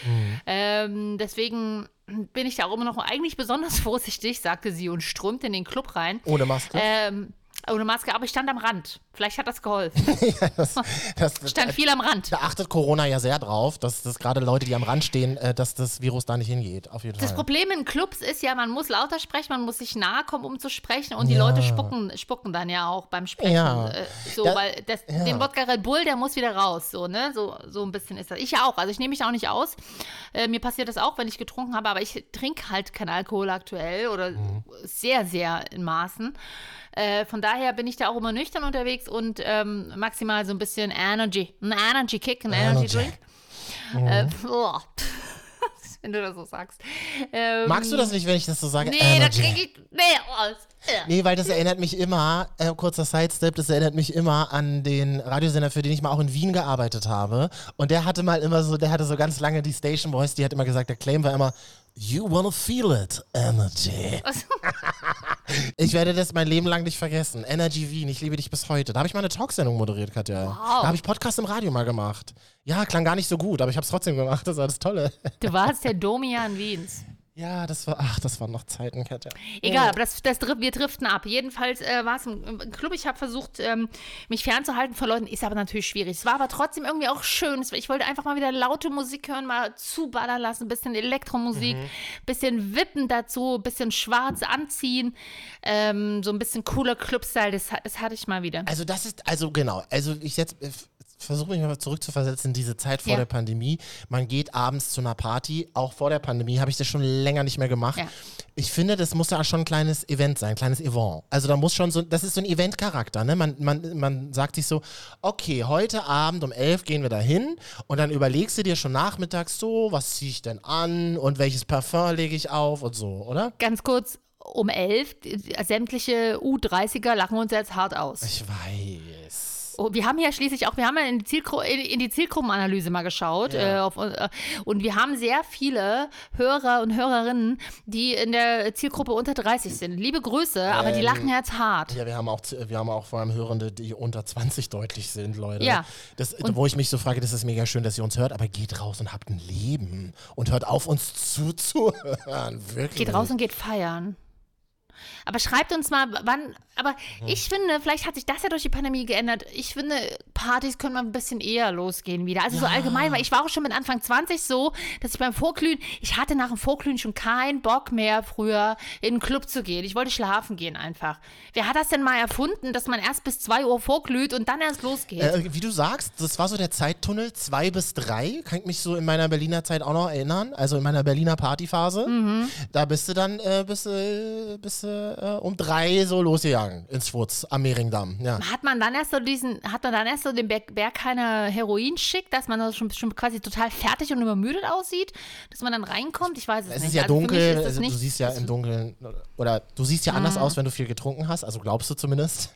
Ähm, 0.47 1.19
deswegen 1.19 1.89
bin 2.07 2.47
ich 2.47 2.57
da 2.57 2.67
auch 2.67 2.75
immer 2.75 2.85
noch 2.85 2.99
eigentlich 2.99 3.37
besonders 3.37 3.79
vorsichtig, 3.81 4.41
sagte 4.41 4.73
sie 4.73 4.89
und 4.89 5.03
strömte 5.03 5.47
in 5.47 5.53
den 5.53 5.65
Club 5.65 5.95
rein. 5.97 6.21
Ohne 6.25 6.47
Maske? 6.47 6.79
Ähm, 6.83 7.33
ohne 7.71 7.85
Maske, 7.85 8.15
aber 8.15 8.25
ich 8.25 8.31
stand 8.31 8.49
am 8.49 8.59
Rand. 8.59 9.01
Vielleicht 9.13 9.39
hat 9.39 9.47
das 9.47 9.63
geholfen. 9.63 10.05
das, 10.57 10.75
das, 11.17 11.51
Stand 11.51 11.73
viel 11.73 11.89
am 11.89 12.01
Rand. 12.01 12.33
da 12.33 12.39
achtet 12.39 12.69
Corona 12.69 13.07
ja 13.07 13.21
sehr 13.21 13.39
drauf, 13.39 13.79
dass 13.79 14.03
das 14.03 14.19
gerade 14.19 14.41
Leute, 14.41 14.67
die 14.67 14.75
am 14.75 14.83
Rand 14.83 15.05
stehen, 15.05 15.37
äh, 15.37 15.55
dass 15.55 15.75
das 15.75 16.01
Virus 16.01 16.25
da 16.27 16.37
nicht 16.37 16.49
hingeht. 16.49 16.91
Auf 16.91 17.05
jeden 17.05 17.17
Das 17.19 17.29
Fall. 17.29 17.37
Problem 17.37 17.71
in 17.71 17.85
Clubs 17.85 18.19
ist 18.23 18.43
ja, 18.43 18.55
man 18.55 18.71
muss 18.71 18.89
lauter 18.89 19.19
sprechen, 19.21 19.47
man 19.51 19.63
muss 19.63 19.79
sich 19.79 19.95
nahe 19.95 20.25
kommen, 20.25 20.45
um 20.45 20.59
zu 20.59 20.69
sprechen. 20.69 21.15
Und 21.15 21.29
die 21.29 21.35
Ja. 21.35 21.47
Leute 21.49 21.63
spucken, 21.63 22.11
spucken 22.19 22.53
dann 22.53 22.69
ja 22.69 22.89
auch 22.89 23.07
beim 23.07 23.27
Sprechen. 23.27 23.53
Ja. 23.55 23.89
Äh, 23.91 24.05
so, 24.35 24.45
Da- 24.45 24.55
weil 24.57 24.83
das, 24.87 25.01
ja. 25.09 25.25
den 25.25 25.39
Wodka 25.41 25.63
Red 25.63 25.83
Bull, 25.83 26.05
der 26.05 26.17
muss 26.17 26.35
wieder 26.37 26.55
raus. 26.57 26.91
So, 26.91 27.07
ne? 27.07 27.33
so, 27.35 27.57
so 27.69 27.83
ein 27.85 27.93
bisschen 27.93 28.17
ist 28.17 28.31
das. 28.31 28.39
Ich 28.39 28.51
ja 28.51 28.67
auch. 28.67 28.77
Also 28.79 28.91
ich 28.91 28.99
nehme 28.99 29.11
mich 29.11 29.25
auch 29.25 29.31
nicht 29.31 29.49
aus. 29.49 29.77
Äh, 30.33 30.49
mir 30.49 30.61
passiert 30.61 30.89
das 30.89 30.97
auch, 30.99 31.19
wenn 31.19 31.29
ich 31.29 31.39
getrunken 31.39 31.77
habe, 31.77 31.89
aber 31.89 32.03
ich 32.03 32.25
trinke 32.33 32.69
halt 32.71 32.93
keinen 32.93 33.11
Alkohol 33.11 33.49
aktuell 33.51 34.09
oder 34.09 34.31
Mhm. 34.33 34.65
sehr, 34.83 35.25
sehr 35.25 35.65
in 35.73 35.85
Maßen. 35.85 36.35
Äh, 36.97 37.25
von 37.25 37.41
daher 37.41 37.73
bin 37.73 37.87
ich 37.87 37.97
da 37.97 38.09
auch 38.09 38.17
immer 38.17 38.33
nüchtern 38.33 38.65
unterwegs 38.65 39.09
und 39.09 39.41
ähm, 39.43 39.93
maximal 39.97 40.45
so 40.47 40.53
ein 40.53 40.59
bisschen 40.59 40.91
Energy. 40.91 41.55
Ein 41.61 41.73
Energy 41.73 42.19
Kick, 42.19 42.45
ein 42.45 42.53
Energy, 42.53 42.97
Energy. 42.97 43.13
Drink. 43.93 44.11
Äh, 44.11 44.27
boah. 44.43 44.83
wenn 46.05 46.13
du 46.13 46.21
das 46.21 46.35
so 46.35 46.45
sagst. 46.45 46.81
Ähm, 47.33 47.67
Magst 47.67 47.91
du 47.91 47.97
das 47.97 48.13
nicht, 48.13 48.27
wenn 48.27 48.37
ich 48.37 48.45
das 48.45 48.61
so 48.61 48.69
sage? 48.69 48.91
Nee, 48.91 48.99
Energy. 49.01 49.41
krieg 49.41 49.57
ich. 49.57 49.83
Nee, 49.91 50.03
aus. 50.39 50.57
Nee, 51.09 51.25
weil 51.25 51.35
das 51.35 51.49
erinnert 51.49 51.81
mich 51.81 51.99
immer, 51.99 52.49
äh, 52.59 52.75
kurzer 52.75 53.07
Sidestep, 53.07 53.55
das 53.55 53.71
erinnert 53.71 53.95
mich 53.95 54.15
immer 54.15 54.53
an 54.53 54.83
den 54.83 55.21
Radiosender, 55.21 55.71
für 55.71 55.81
den 55.81 55.93
ich 55.93 56.03
mal 56.03 56.11
auch 56.11 56.21
in 56.21 56.35
Wien 56.35 56.53
gearbeitet 56.53 57.09
habe. 57.09 57.49
Und 57.77 57.91
der 57.91 58.05
hatte 58.05 58.23
mal 58.23 58.41
immer 58.43 58.63
so, 58.63 58.77
der 58.77 58.91
hatte 58.91 59.05
so 59.05 59.17
ganz 59.17 59.41
lange 59.41 59.63
die 59.63 59.73
Station 59.73 60.13
Voice, 60.13 60.35
die 60.35 60.45
hat 60.45 60.53
immer 60.53 60.67
gesagt, 60.67 60.91
der 60.91 60.97
Claim 60.97 61.25
war 61.25 61.33
immer, 61.33 61.55
You 61.97 62.29
wanna 62.29 62.51
feel 62.51 62.91
it, 62.93 63.25
Energy. 63.35 64.21
Ich 65.77 65.93
werde 65.93 66.15
das 66.15 66.33
mein 66.33 66.49
Leben 66.49 66.67
lang 66.67 66.85
nicht 66.85 66.97
vergessen. 66.97 67.45
Energy 67.45 67.91
Wien, 67.91 68.09
ich 68.09 68.21
liebe 68.23 68.35
dich 68.35 68.51
bis 68.51 68.69
heute. 68.71 68.93
Da 68.93 69.01
habe 69.01 69.07
ich 69.07 69.13
mal 69.15 69.21
eine 69.21 69.29
Talksendung 69.29 69.77
moderiert, 69.77 70.13
Katja. 70.13 70.47
Wow. 70.47 70.57
Da 70.57 70.87
habe 70.87 70.97
ich 70.97 71.03
Podcast 71.03 71.39
im 71.39 71.45
Radio 71.45 71.71
mal 71.71 71.85
gemacht. 71.85 72.35
Ja, 72.65 72.87
klang 72.87 73.05
gar 73.05 73.15
nicht 73.15 73.29
so 73.29 73.37
gut, 73.37 73.61
aber 73.61 73.71
ich 73.71 73.77
habe 73.77 73.85
es 73.85 73.91
trotzdem 73.91 74.17
gemacht, 74.17 74.47
das 74.47 74.57
war 74.57 74.67
das 74.67 74.79
Tolle. 74.79 75.13
Du 75.41 75.53
warst 75.53 75.85
der 75.85 75.95
Domian 75.95 76.57
Wiens. 76.57 77.05
Ja, 77.37 77.67
das 77.67 77.89
war, 77.89 77.97
ach, 77.99 78.21
das 78.21 78.41
waren 78.41 78.53
noch 78.53 78.63
Zeiten, 78.63 79.03
Katja. 79.03 79.33
Egal, 79.61 79.89
aber 79.89 79.99
das, 79.99 80.23
das, 80.23 80.41
wir 80.41 80.71
driften 80.71 81.05
ab. 81.05 81.27
Jedenfalls 81.27 81.81
äh, 81.81 82.05
war 82.05 82.15
es 82.15 82.27
im, 82.27 82.45
im 82.45 82.71
Club. 82.71 82.93
Ich 82.95 83.09
habe 83.09 83.19
versucht, 83.19 83.59
ähm, 83.59 83.89
mich 84.29 84.45
fernzuhalten 84.45 84.95
von 84.95 85.09
Leuten. 85.09 85.27
Ist 85.27 85.43
aber 85.43 85.57
natürlich 85.57 85.89
schwierig. 85.89 86.17
Es 86.19 86.25
war 86.25 86.37
aber 86.37 86.47
trotzdem 86.47 86.85
irgendwie 86.85 87.09
auch 87.09 87.25
schön. 87.25 87.65
Ich 87.73 87.89
wollte 87.89 88.05
einfach 88.05 88.25
mal 88.25 88.37
wieder 88.37 88.53
laute 88.53 88.89
Musik 88.89 89.27
hören, 89.27 89.47
mal 89.47 89.75
zuballern 89.75 90.41
lassen, 90.41 90.69
bisschen 90.69 90.95
Elektromusik, 90.95 91.77
bisschen 92.25 92.77
wippen 92.77 93.09
dazu, 93.09 93.59
bisschen 93.59 93.91
schwarz 93.91 94.43
anziehen, 94.45 95.17
ähm, 95.63 96.23
so 96.23 96.31
ein 96.31 96.39
bisschen 96.39 96.63
cooler 96.63 96.95
Clubstyle. 96.95 97.51
Das, 97.51 97.71
das 97.83 97.99
hatte 97.99 98.15
ich 98.15 98.29
mal 98.29 98.45
wieder. 98.45 98.63
Also 98.67 98.85
das 98.85 99.07
ist, 99.07 99.27
also 99.27 99.51
genau, 99.51 99.83
also 99.91 100.15
ich 100.21 100.37
jetzt 100.37 100.63
äh, 100.63 100.71
versuche 101.25 101.51
mich 101.51 101.61
mal 101.61 101.79
zurückzuversetzen 101.79 102.51
in 102.51 102.53
diese 102.55 102.77
Zeit 102.77 103.03
vor 103.03 103.13
Ja. 103.13 103.19
der 103.19 103.25
Pandemie. 103.25 103.79
Man 104.09 104.29
geht 104.29 104.55
abends 104.55 104.91
zu 104.91 105.01
einer 105.01 105.15
Party, 105.15 105.69
auch 105.75 105.93
vor 105.93 106.11
der 106.11 106.19
Pandemie 106.19 106.59
habe 106.61 106.71
ich 106.71 106.77
das 106.77 106.87
schon 106.87 107.03
länger 107.03 107.43
nicht 107.45 107.59
mehr 107.59 107.69
gemacht. 107.69 107.99
Ja. 107.99 108.07
Ich 108.57 108.71
finde, 108.71 108.97
das 108.97 109.15
muss 109.15 109.31
ja 109.31 109.43
schon 109.43 109.61
ein 109.61 109.65
kleines 109.65 110.09
Event 110.09 110.39
sein, 110.39 110.51
ein 110.51 110.55
kleines 110.57 110.81
Event. 110.81 111.25
Also 111.31 111.49
da 111.49 111.57
muss 111.57 111.75
schon 111.75 111.91
so, 111.91 112.03
das 112.03 112.23
ist 112.23 112.35
so 112.35 112.41
ein 112.41 112.45
Event-Charakter, 112.47 113.25
ne? 113.25 113.35
Man, 113.35 113.57
man, 113.59 113.99
man 113.99 114.33
sagt 114.33 114.55
sich 114.57 114.67
so, 114.67 114.81
okay, 115.23 115.65
heute 115.65 116.05
Abend 116.05 116.45
um 116.45 116.53
11 116.53 116.85
gehen 116.85 117.03
wir 117.03 117.09
da 117.09 117.19
hin 117.19 117.57
und 117.89 117.99
dann 117.99 118.11
überlegst 118.11 118.57
du 118.59 118.63
dir 118.63 118.77
schon 118.77 118.93
nachmittags 118.93 119.59
so, 119.59 119.89
was 119.91 120.15
ziehe 120.15 120.31
ich 120.31 120.43
denn 120.43 120.63
an 120.65 121.19
und 121.19 121.39
welches 121.39 121.65
Parfum 121.65 122.15
lege 122.15 122.37
ich 122.37 122.51
auf 122.51 122.83
und 122.83 122.95
so, 122.95 123.09
oder? 123.27 123.53
Ganz 123.59 123.83
kurz, 123.83 124.19
um 124.39 124.69
elf, 124.69 125.17
äh, 125.25 125.65
sämtliche 125.65 126.39
U30er 126.41 127.15
lachen 127.15 127.39
uns 127.39 127.51
jetzt 127.51 127.75
hart 127.75 127.97
aus. 127.97 128.23
Ich 128.23 128.45
weiß. 128.47 129.44
Oh, 129.79 129.91
wir 129.93 130.05
haben 130.07 130.19
ja 130.19 130.31
schließlich 130.33 130.67
auch, 130.67 130.77
wir 130.77 130.87
haben 130.87 130.97
ja 130.97 131.05
in 131.05 131.19
die, 131.19 131.25
Zielgru 131.25 131.61
in, 131.61 131.81
in 131.81 131.99
die 131.99 132.09
Zielgruppenanalyse 132.09 132.91
mal 132.91 133.03
geschaut 133.03 133.53
Ja. 133.55 133.77
äh, 133.77 133.81
auf, 133.81 133.97
äh, 133.97 134.29
und 134.65 134.83
wir 134.83 134.95
haben 134.97 135.17
sehr 135.17 135.43
viele 135.49 136.09
Hörer 136.37 136.83
und 136.83 136.95
Hörerinnen, 136.97 137.59
die 137.87 138.15
in 138.15 138.33
der 138.33 138.75
Zielgruppe 138.75 139.13
unter 139.13 139.35
30 139.35 139.75
sind. 139.77 139.97
Liebe 139.99 140.21
Grüße, 140.21 140.65
aber 140.73 140.93
die 140.93 140.99
Ähm, 140.99 141.05
lachen 141.05 141.29
jetzt 141.29 141.59
hart. 141.59 141.95
Ja, 141.95 142.07
wir 142.07 142.17
haben 142.17 142.29
auch, 142.29 142.41
wir 142.67 142.79
haben 142.79 142.91
auch 142.91 143.07
vor 143.07 143.21
allem 143.21 143.33
Hörende, 143.33 143.73
die 143.73 143.95
unter 143.95 144.25
20 144.25 144.69
deutlich 144.71 145.11
sind, 145.11 145.37
Leute. 145.37 145.65
Ja. 145.65 145.85
Das, 146.17 146.35
wo 146.41 146.67
ich 146.67 146.77
mich 146.77 146.89
so 146.89 146.99
frage, 146.99 147.21
das 147.21 147.33
ist 147.33 147.45
mega 147.45 147.67
schön, 147.67 147.83
dass 147.83 147.99
ihr 147.99 148.05
uns 148.05 148.17
hört, 148.19 148.33
aber 148.33 148.49
geht 148.49 148.81
raus 148.81 149.01
und 149.01 149.13
habt 149.13 149.29
ein 149.31 149.41
Leben 149.49 150.13
und 150.35 150.51
hört 150.51 150.67
auf, 150.67 150.87
uns 150.87 151.13
zuzuhören. 151.35 152.61
Wirklich. 152.75 153.07
Geht 153.07 153.15
raus 153.15 153.31
und 153.31 153.37
geht 153.39 153.53
feiern. 153.53 154.17
Aber 155.25 155.39
schreibt 155.39 155.73
uns 155.73 155.91
mal, 155.91 156.09
wann. 156.25 156.55
Aber 156.77 156.91
Mhm. 157.21 157.29
ich 157.29 157.49
finde, 157.49 157.81
vielleicht 157.81 158.05
hat 158.07 158.15
sich 158.17 158.27
das 158.27 158.43
ja 158.43 158.49
durch 158.49 158.63
die 158.63 158.69
Pandemie 158.69 159.07
geändert. 159.07 159.45
Ich 159.55 159.75
finde, 159.75 159.95
Partys 160.35 160.77
können 160.79 160.95
mal 160.95 161.01
ein 161.05 161.13
bisschen 161.13 161.41
eher 161.41 161.71
losgehen 161.71 162.27
wieder. 162.27 162.43
Also 162.43 162.59
so 162.59 162.67
allgemein, 162.67 163.13
weil 163.13 163.21
ich 163.21 163.31
war 163.31 163.45
auch 163.45 163.49
schon 163.49 163.63
mit 163.63 163.73
Anfang 163.73 164.01
20 164.03 164.43
so, 164.43 164.73
dass 165.01 165.13
ich 165.13 165.19
beim 165.21 165.33
Vorglühen, 165.33 165.79
ich 166.01 166.17
hatte 166.17 166.35
nach 166.35 166.49
dem 166.49 166.57
Vorglühen 166.57 166.99
schon 166.99 167.15
keinen 167.15 167.63
Bock 167.63 167.93
mehr, 167.93 168.23
früher 168.25 168.77
in 169.01 169.15
einen 169.15 169.21
Club 169.21 169.49
zu 169.49 169.63
gehen. 169.63 169.85
Ich 169.85 169.95
wollte 169.95 170.11
schlafen 170.11 170.57
gehen 170.57 170.77
einfach. 170.77 171.19
Wer 171.53 171.69
hat 171.69 171.77
das 171.77 171.89
denn 171.89 172.03
mal 172.03 172.19
erfunden, 172.19 172.73
dass 172.73 172.87
man 172.87 172.99
erst 173.01 173.23
bis 173.25 173.39
2 173.41 173.67
Uhr 173.67 173.79
vorglüht 173.81 174.35
und 174.35 174.49
dann 174.49 174.61
erst 174.61 174.83
losgeht? 174.83 175.23
Äh, 175.23 175.55
wie 175.55 175.61
du 175.61 175.71
sagst, 175.71 176.15
das 176.19 176.39
war 176.41 176.49
so 176.49 176.57
der 176.57 176.71
Zeittunnel, 176.73 177.33
zwei 177.35 177.71
bis 177.71 177.95
drei. 177.95 178.43
Kann 178.45 178.59
ich 178.61 178.67
mich 178.67 178.81
so 178.81 178.97
in 178.97 179.05
meiner 179.05 179.29
Berliner 179.29 179.63
Zeit 179.65 179.83
auch 179.83 179.93
noch 179.93 180.09
erinnern. 180.11 180.53
Also 180.55 180.77
in 180.77 180.83
meiner 180.83 181.05
Berliner 181.05 181.37
Partyphase. 181.37 182.07
Mhm. 182.09 182.49
Da 182.73 182.85
bist 182.85 183.09
du 183.09 183.15
dann 183.15 183.39
äh, 183.41 183.65
bist, 183.67 183.87
du, 183.87 184.59
bist 184.61 184.83
äh, 184.85 185.39
um 185.41 185.57
drei 185.57 186.05
so 186.05 186.23
losgegangen 186.23 186.87
ins 186.89 187.09
Schwurz 187.09 187.47
am 187.51 187.63
Mehringdamm. 187.63 188.19
Ja. 188.21 188.39
Hat 188.51 188.63
man 188.63 188.79
dann 188.79 188.95
erst 188.95 189.11
so 189.11 189.21
diesen, 189.21 189.61
hat 189.65 189.83
man 189.83 189.93
dann 189.93 190.07
erst 190.07 190.25
so 190.25 190.33
den 190.33 190.49
Berg, 190.49 190.75
Bergheiner 190.75 191.47
Heroin-Schick, 191.47 192.31
dass 192.31 192.49
man 192.49 192.73
schon, 192.73 192.91
schon 192.91 193.15
quasi 193.15 193.41
total 193.41 193.71
fertig 193.71 194.13
und 194.13 194.21
übermüdet 194.23 194.65
aussieht, 194.71 195.13
dass 195.51 195.61
man 195.63 195.73
dann 195.73 195.85
reinkommt? 195.85 196.39
Ich 196.39 196.47
weiß 196.47 196.67
es, 196.67 196.71
Es 196.71 196.79
nicht. 196.81 196.89
ist 196.89 196.95
ja 196.95 197.03
Also 197.03 197.15
dunkel, 197.15 197.39
ist 197.39 197.57
das 197.59 197.67
also 197.67 197.83
du 197.83 197.91
siehst 197.91 198.19
ja 198.21 198.29
im 198.31 198.47
Dunkeln, 198.47 198.97
oder 199.37 199.61
du 199.75 199.85
siehst 199.85 200.07
ja 200.07 200.13
anders 200.13 200.37
aus, 200.37 200.57
wenn 200.57 200.65
du 200.65 200.71
viel 200.71 200.87
getrunken 200.87 201.29
hast, 201.29 201.45
also 201.45 201.59
glaubst 201.59 201.91
du 201.91 201.95
zumindest. 201.95 202.51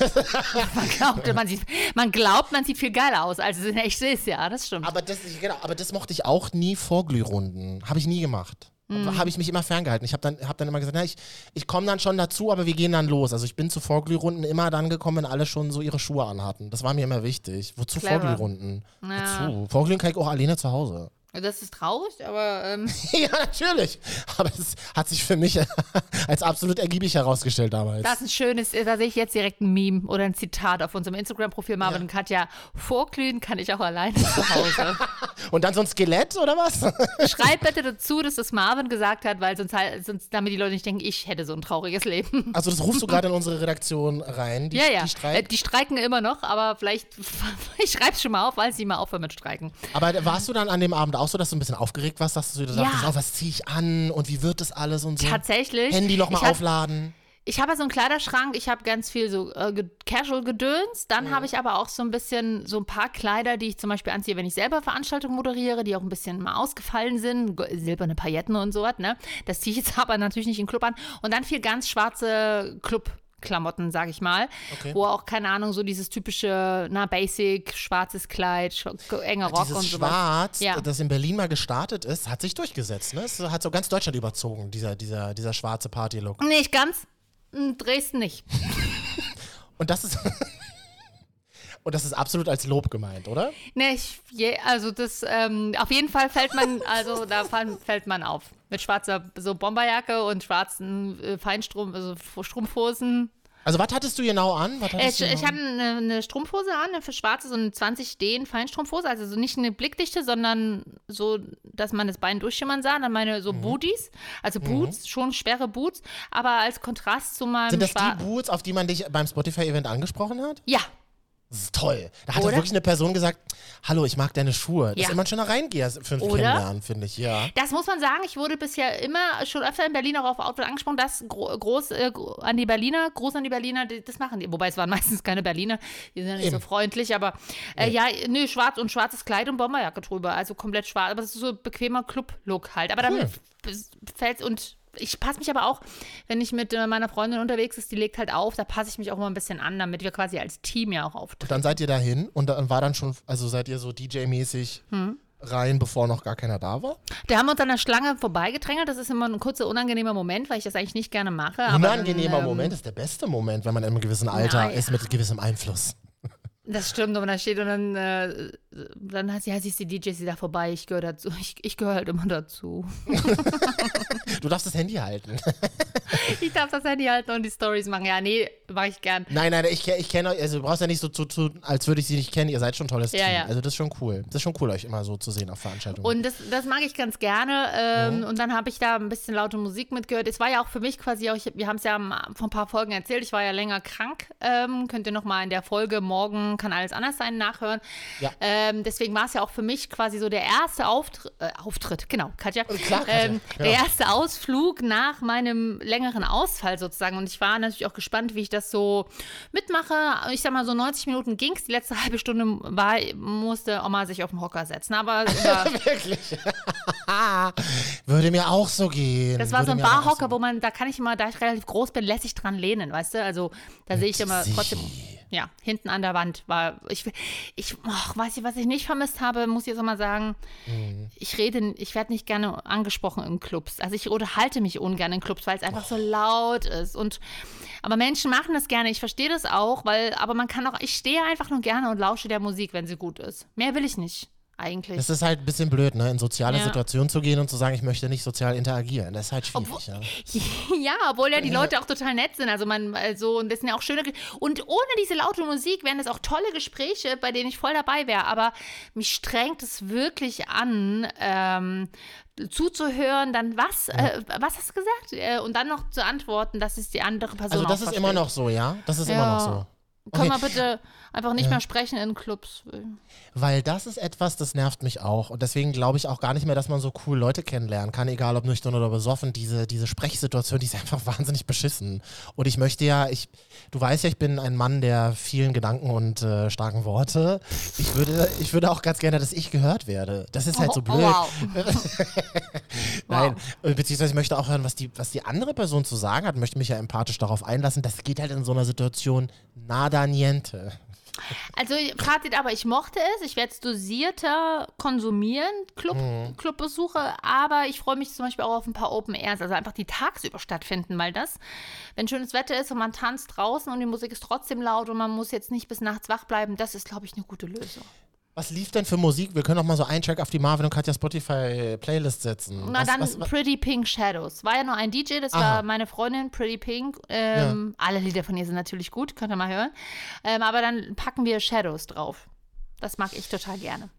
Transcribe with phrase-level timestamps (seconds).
[0.74, 1.60] man, glaubt, man, sieht,
[1.94, 4.86] man glaubt, man sieht viel geiler aus, als es in echt ist, ja, das stimmt.
[4.86, 7.82] Aber das, genau, aber das mochte ich auch nie vor Glührunden.
[7.88, 8.70] Habe ich nie gemacht.
[8.90, 9.16] Mhm.
[9.16, 10.04] Habe ich mich immer ferngehalten.
[10.04, 11.16] Ich habe dann, hab dann immer gesagt, na, ich,
[11.54, 13.32] ich komme dann schon dazu, aber wir gehen dann los.
[13.32, 16.70] Also ich bin zu Vorglührunden immer dann gekommen, wenn alle schon so ihre Schuhe anhatten.
[16.70, 17.74] Das war mir immer wichtig.
[17.76, 18.20] Wozu Clever.
[18.20, 18.84] Vorglührunden?
[19.02, 19.46] Ja.
[19.46, 19.66] Wozu?
[19.70, 21.10] Vorglühen kann ich auch alleine zu Hause.
[21.32, 23.98] Das ist traurig, aber ähm, ja, natürlich.
[24.36, 25.58] Aber es hat sich für mich
[26.28, 28.02] als absolut ergiebig herausgestellt damals.
[28.02, 30.94] das ist ein schönes, da sehe ich jetzt direkt ein Meme oder ein Zitat auf
[30.94, 31.76] unserem Instagram-Profil.
[31.76, 32.02] Marvin Ja.
[32.02, 34.96] und Katja, vorglühen kann ich auch alleine zu Hause.
[35.50, 36.80] Und dann so ein Skelett oder was?
[37.30, 40.72] Schreibt bitte dazu, dass das Marvin gesagt hat, weil sonst, halt- sonst damit die Leute
[40.72, 42.50] nicht denken, ich hätte so ein trauriges Leben.
[42.52, 45.00] Also das rufst du gerade in unsere Redaktion rein, die, ja, ja.
[45.00, 45.50] die Äh, streikt.
[45.52, 47.06] die streiken immer noch, aber vielleicht,
[47.82, 49.72] ich schreib's schon mal auf, weil sie mal aufhören mit Streiken.
[49.94, 52.36] Aber warst du dann an dem Abend auch so, dass du ein bisschen aufgeregt warst,
[52.36, 52.82] dass du dir Ja.
[52.84, 55.26] dachtest, oh, was ziehe ich an und wie wird das alles und so?
[55.28, 55.94] Tatsächlich.
[55.94, 57.14] Handy nochmal aufladen.
[57.46, 61.06] Ich habe ja so einen Kleiderschrank, ich habe ganz viel so äh, ge- Casual-Gedöns.
[61.08, 63.88] Dann habe ich aber auch so ein bisschen so ein paar Kleider, die ich zum
[63.90, 67.58] Beispiel anziehe, wenn ich selber Veranstaltungen moderiere, die auch ein bisschen mal ausgefallen sind.
[67.72, 69.16] Silberne Pailletten und so was, ne?
[69.46, 70.94] Das ziehe ich jetzt aber natürlich nicht in Club an.
[71.22, 73.10] Und dann viel ganz schwarze Club.
[73.40, 74.48] Klamotten, sag ich mal,
[74.78, 74.94] Okay.
[74.94, 78.86] wo auch, keine Ahnung, so dieses typische, na, Basic, schwarzes Kleid, sch
[79.22, 80.08] enger Rock Dieses und sowas.
[80.10, 80.80] Schwarz, Ja.
[80.80, 83.14] das in Berlin mal gestartet ist, hat sich durchgesetzt.
[83.14, 83.22] Ne?
[83.22, 86.42] Es hat so ganz Deutschland überzogen, dieser, dieser, dieser schwarze Party-Look.
[86.44, 87.06] Nicht ganz,
[87.52, 88.44] in Dresden nicht.
[89.78, 90.18] Und das ist.
[91.82, 93.52] Und das ist absolut als Lob gemeint, oder?
[93.74, 94.20] Ne, ich,
[94.66, 98.44] also das, ähm, auf jeden Fall fällt man, also da fällt man auf.
[98.68, 103.30] Mit schwarzer so Bomberjacke und schwarzen äh, Feinstrumpf, also Strumpfhosen.
[103.62, 104.80] Also, was hattest du genau an?
[105.00, 108.46] Ich, ich genau hatte eine, eine Strumpfhose an, eine für schwarze, so eine 20 Dehn
[108.46, 112.98] Feinstrumpfhose, also so nicht eine blickdichte, sondern so, dass man das Bein durchschimmern sah.
[112.98, 113.42] Dann meine Mhm.
[113.42, 114.10] so Booties,
[114.42, 118.62] also Boots, schon schwere Boots, aber als Kontrast zu meinem Sind das die Boots, auf
[118.62, 120.62] die man dich beim Spotify-Event angesprochen hat?
[120.64, 120.80] Ja,
[121.50, 122.10] Das ist toll.
[122.26, 122.52] Da hat Oder?
[122.52, 123.38] ja wirklich eine Person gesagt,
[123.82, 124.90] hallo, ich mag deine Schuhe.
[124.90, 125.02] Das Ja.
[125.08, 126.36] ist immer ein schöner Reingeher für ein Oder?
[126.42, 127.48] Kennenlernen, finde ich, ja.
[127.56, 130.64] Das muss man sagen, ich wurde bisher immer schon öfter in Berlin auch auf Outfit
[130.66, 134.52] angesprochen, das gro groß äh, an die Berliner, groß an die Berliner, das machen die.
[134.52, 135.80] Wobei es waren meistens keine Berliner,
[136.14, 136.54] die sind ja nicht Eben.
[136.56, 137.32] so freundlich, aber
[137.76, 141.34] äh, ja, nö, schwarz und schwarzes Kleid und Bomberjacke drüber, also komplett schwarz, aber das
[141.34, 142.92] ist so ein bequemer Club-Look halt.
[142.92, 143.28] Aber Cool.
[143.64, 143.74] dann
[144.16, 145.80] fällt und ich passe mich aber auch,
[146.28, 148.98] wenn ich mit äh, meiner Freundin unterwegs ist, die legt halt auf, da passe ich
[148.98, 151.48] mich auch immer ein bisschen an, damit wir quasi als Team ja auch auftreten.
[151.48, 155.18] Dann seid ihr dahin und dann war dann schon, also seid ihr so DJ-mäßig Hm.
[155.40, 156.96] rein, bevor noch gar keiner da war?
[157.28, 160.50] Da haben wir uns an der Schlange vorbeigedrängelt, das ist immer ein kurzer, unangenehmer Moment,
[160.50, 161.62] weil ich das eigentlich nicht gerne mache.
[161.62, 164.66] aber dann, Unangenehmer ähm, Moment ist der beste Moment, wenn man in einem gewissen Alter
[164.66, 164.76] Nein.
[164.76, 165.94] ist mit gewissem Einfluss.
[166.64, 168.52] Das stimmt, und dann steht und dann äh,
[168.96, 171.30] dann heißt sie, ja, siehst die DJs, da vorbei, ich gehöre dazu.
[171.40, 172.84] Ich, ich gehöre halt immer dazu.
[174.40, 175.36] Du darfst das Handy halten.
[176.40, 178.04] ich darf das Handy halten und die Stories machen.
[178.04, 179.26] Ja, nee, mache ich gern.
[179.28, 181.86] Nein, nein, ich, ich kenne euch, also du brauchst ja nicht so zu tun, als
[181.88, 182.48] würde ich sie nicht kennen.
[182.50, 183.34] Ihr seid schon ein tolles Ja, Team.
[183.34, 183.44] ja.
[183.46, 184.22] Also das ist schon cool.
[184.26, 186.06] Das ist schon cool, euch immer so zu sehen auf Veranstaltungen.
[186.06, 187.66] Und das, das mag ich ganz gerne.
[187.74, 188.24] Ähm, Mhm.
[188.24, 190.26] Und dann habe ich da ein bisschen laute Musik mitgehört.
[190.26, 191.98] Es war ja auch für mich quasi auch, ich, wir haben es ja
[192.34, 194.26] vor ein paar Folgen erzählt, ich war ja länger krank.
[194.40, 197.80] Ähm, könnt ihr nochmal in der Folge Morgen kann alles anders sein nachhören.
[198.20, 198.30] Ja.
[198.60, 202.08] Ähm, deswegen war es ja auch für mich quasi so der erste Auftr äh, Auftritt,
[202.08, 202.64] genau, Katja.
[202.64, 203.64] klar, Katja, ähm, ja.
[203.64, 207.16] Der erste Ausflug nach meinem längeren Ausfall sozusagen.
[207.16, 209.06] Und ich war natürlich auch gespannt, wie ich das so
[209.52, 209.94] mitmache.
[210.32, 211.64] Ich sag mal, so 90 Minuten ging es.
[211.64, 214.94] Die letzte halbe Stunde war, musste Oma sich auf den Hocker setzen.
[214.94, 215.24] Aber
[215.84, 216.36] Wirklich?
[218.06, 219.38] Würde mir auch so gehen.
[219.38, 221.66] Das war Würde so ein Barhocker, wo man, da kann ich immer, da ich relativ
[221.66, 223.22] groß bin, lässig dran lehnen, weißt du?
[223.22, 223.50] Also
[223.86, 224.78] da sehe ich immer trotzdem,
[225.30, 227.04] ja, hinten an der Wand war, ich,
[227.56, 230.34] ich, ach, weiß ich, was ich nicht vermisst habe, muss ich jetzt mal sagen,
[230.66, 231.08] Mhm.
[231.16, 233.80] ich rede, ich werde nicht gerne angesprochen in Clubs.
[233.80, 237.20] Also ich unterhalte mich ungern in Clubs, weil es einfach so laut ist und
[237.82, 240.94] aber Menschen machen das gerne, ich verstehe das auch, weil, aber man kann auch, ich
[240.94, 243.46] stehe einfach nur gerne und lausche der Musik, wenn sie gut ist.
[243.56, 244.28] Mehr will ich nicht,
[244.60, 244.96] eigentlich.
[244.96, 246.10] Das ist halt ein bisschen blöd, ne?
[246.10, 246.64] In soziale Ja.
[246.64, 249.12] Situationen zu gehen und zu sagen, ich möchte nicht sozial interagieren.
[249.14, 250.00] Das ist halt schwierig, Obwohl- ja.
[250.82, 252.48] Ja, obwohl ja die Leute auch total nett sind.
[252.48, 254.02] Also man, also, und das sind ja auch schöne.
[254.38, 258.06] Und ohne diese laute Musik wären das auch tolle Gespräche, bei denen ich voll dabei
[258.06, 258.24] wäre.
[258.26, 258.52] Aber
[258.94, 261.88] mich strengt es wirklich an, ähm,
[262.50, 265.12] zuzuhören, dann was, äh, was hast du gesagt?
[265.12, 268.08] Äh, und dann noch zu antworten, dass es die andere Person Also das ist immer
[268.08, 268.14] versteht.
[268.14, 268.76] noch so, ja?
[268.86, 269.34] Das ist immer Ja.
[269.34, 269.66] noch so.
[270.12, 270.40] Können Okay.
[270.42, 270.80] wir bitte
[271.12, 272.62] einfach nicht mehr sprechen in Clubs?
[273.34, 275.28] Weil das ist etwas, das nervt mich auch.
[275.30, 278.08] Und deswegen glaube ich auch gar nicht mehr, dass man so cool Leute kennenlernen kann,
[278.08, 279.32] egal ob nüchtern oder besoffen.
[279.32, 282.02] Diese, diese Sprechsituation, die ist einfach wahnsinnig beschissen.
[282.34, 283.28] Und ich möchte ja, ich,
[283.70, 287.40] du weißt ja, ich bin ein Mann der vielen Gedanken und äh, starken Worte.
[287.76, 290.26] Ich würde, ich würde auch ganz gerne, dass ich gehört werde.
[290.32, 290.96] Das ist halt so Oh, blöd.
[291.02, 291.30] wow.
[293.08, 296.26] Nein, äh, beziehungsweise ich möchte auch hören, was die, was die andere Person zu sagen
[296.26, 297.82] hat, möchte mich ja empathisch darauf einlassen.
[297.82, 299.30] Das geht halt in so einer Situation
[299.90, 300.72] nada niente.
[301.54, 303.26] Also Fazit, aber ich mochte es.
[303.26, 306.36] Ich werde es dosierter konsumieren, Club, Mhm.
[306.38, 309.72] Clubbesuche, aber ich freue mich zum Beispiel auch auf ein paar Open Airs, also einfach
[309.72, 311.38] die tagsüber stattfinden, weil das,
[311.94, 314.96] wenn schönes Wetter ist und man tanzt draußen und die Musik ist trotzdem laut und
[314.96, 317.84] man muss jetzt nicht bis nachts wach bleiben, das ist, glaube ich, eine gute Lösung.
[318.40, 319.34] Was lief denn für Musik?
[319.34, 322.62] Wir können auch mal so einen Track auf die Marvin und Katja Spotify Playlist setzen.
[322.68, 324.44] Na was, dann was, was, Pretty Pink Shadows.
[324.44, 325.40] War ja nur ein DJ, das Aha.
[325.56, 326.98] war meine Freundin Pretty Pink.
[327.10, 329.68] Ähm, Alle Lieder von ihr sind natürlich gut, könnt ihr mal hören.
[330.24, 332.30] Ähm, aber dann packen wir Shadows drauf.
[332.80, 333.90] Das mag ich total gerne.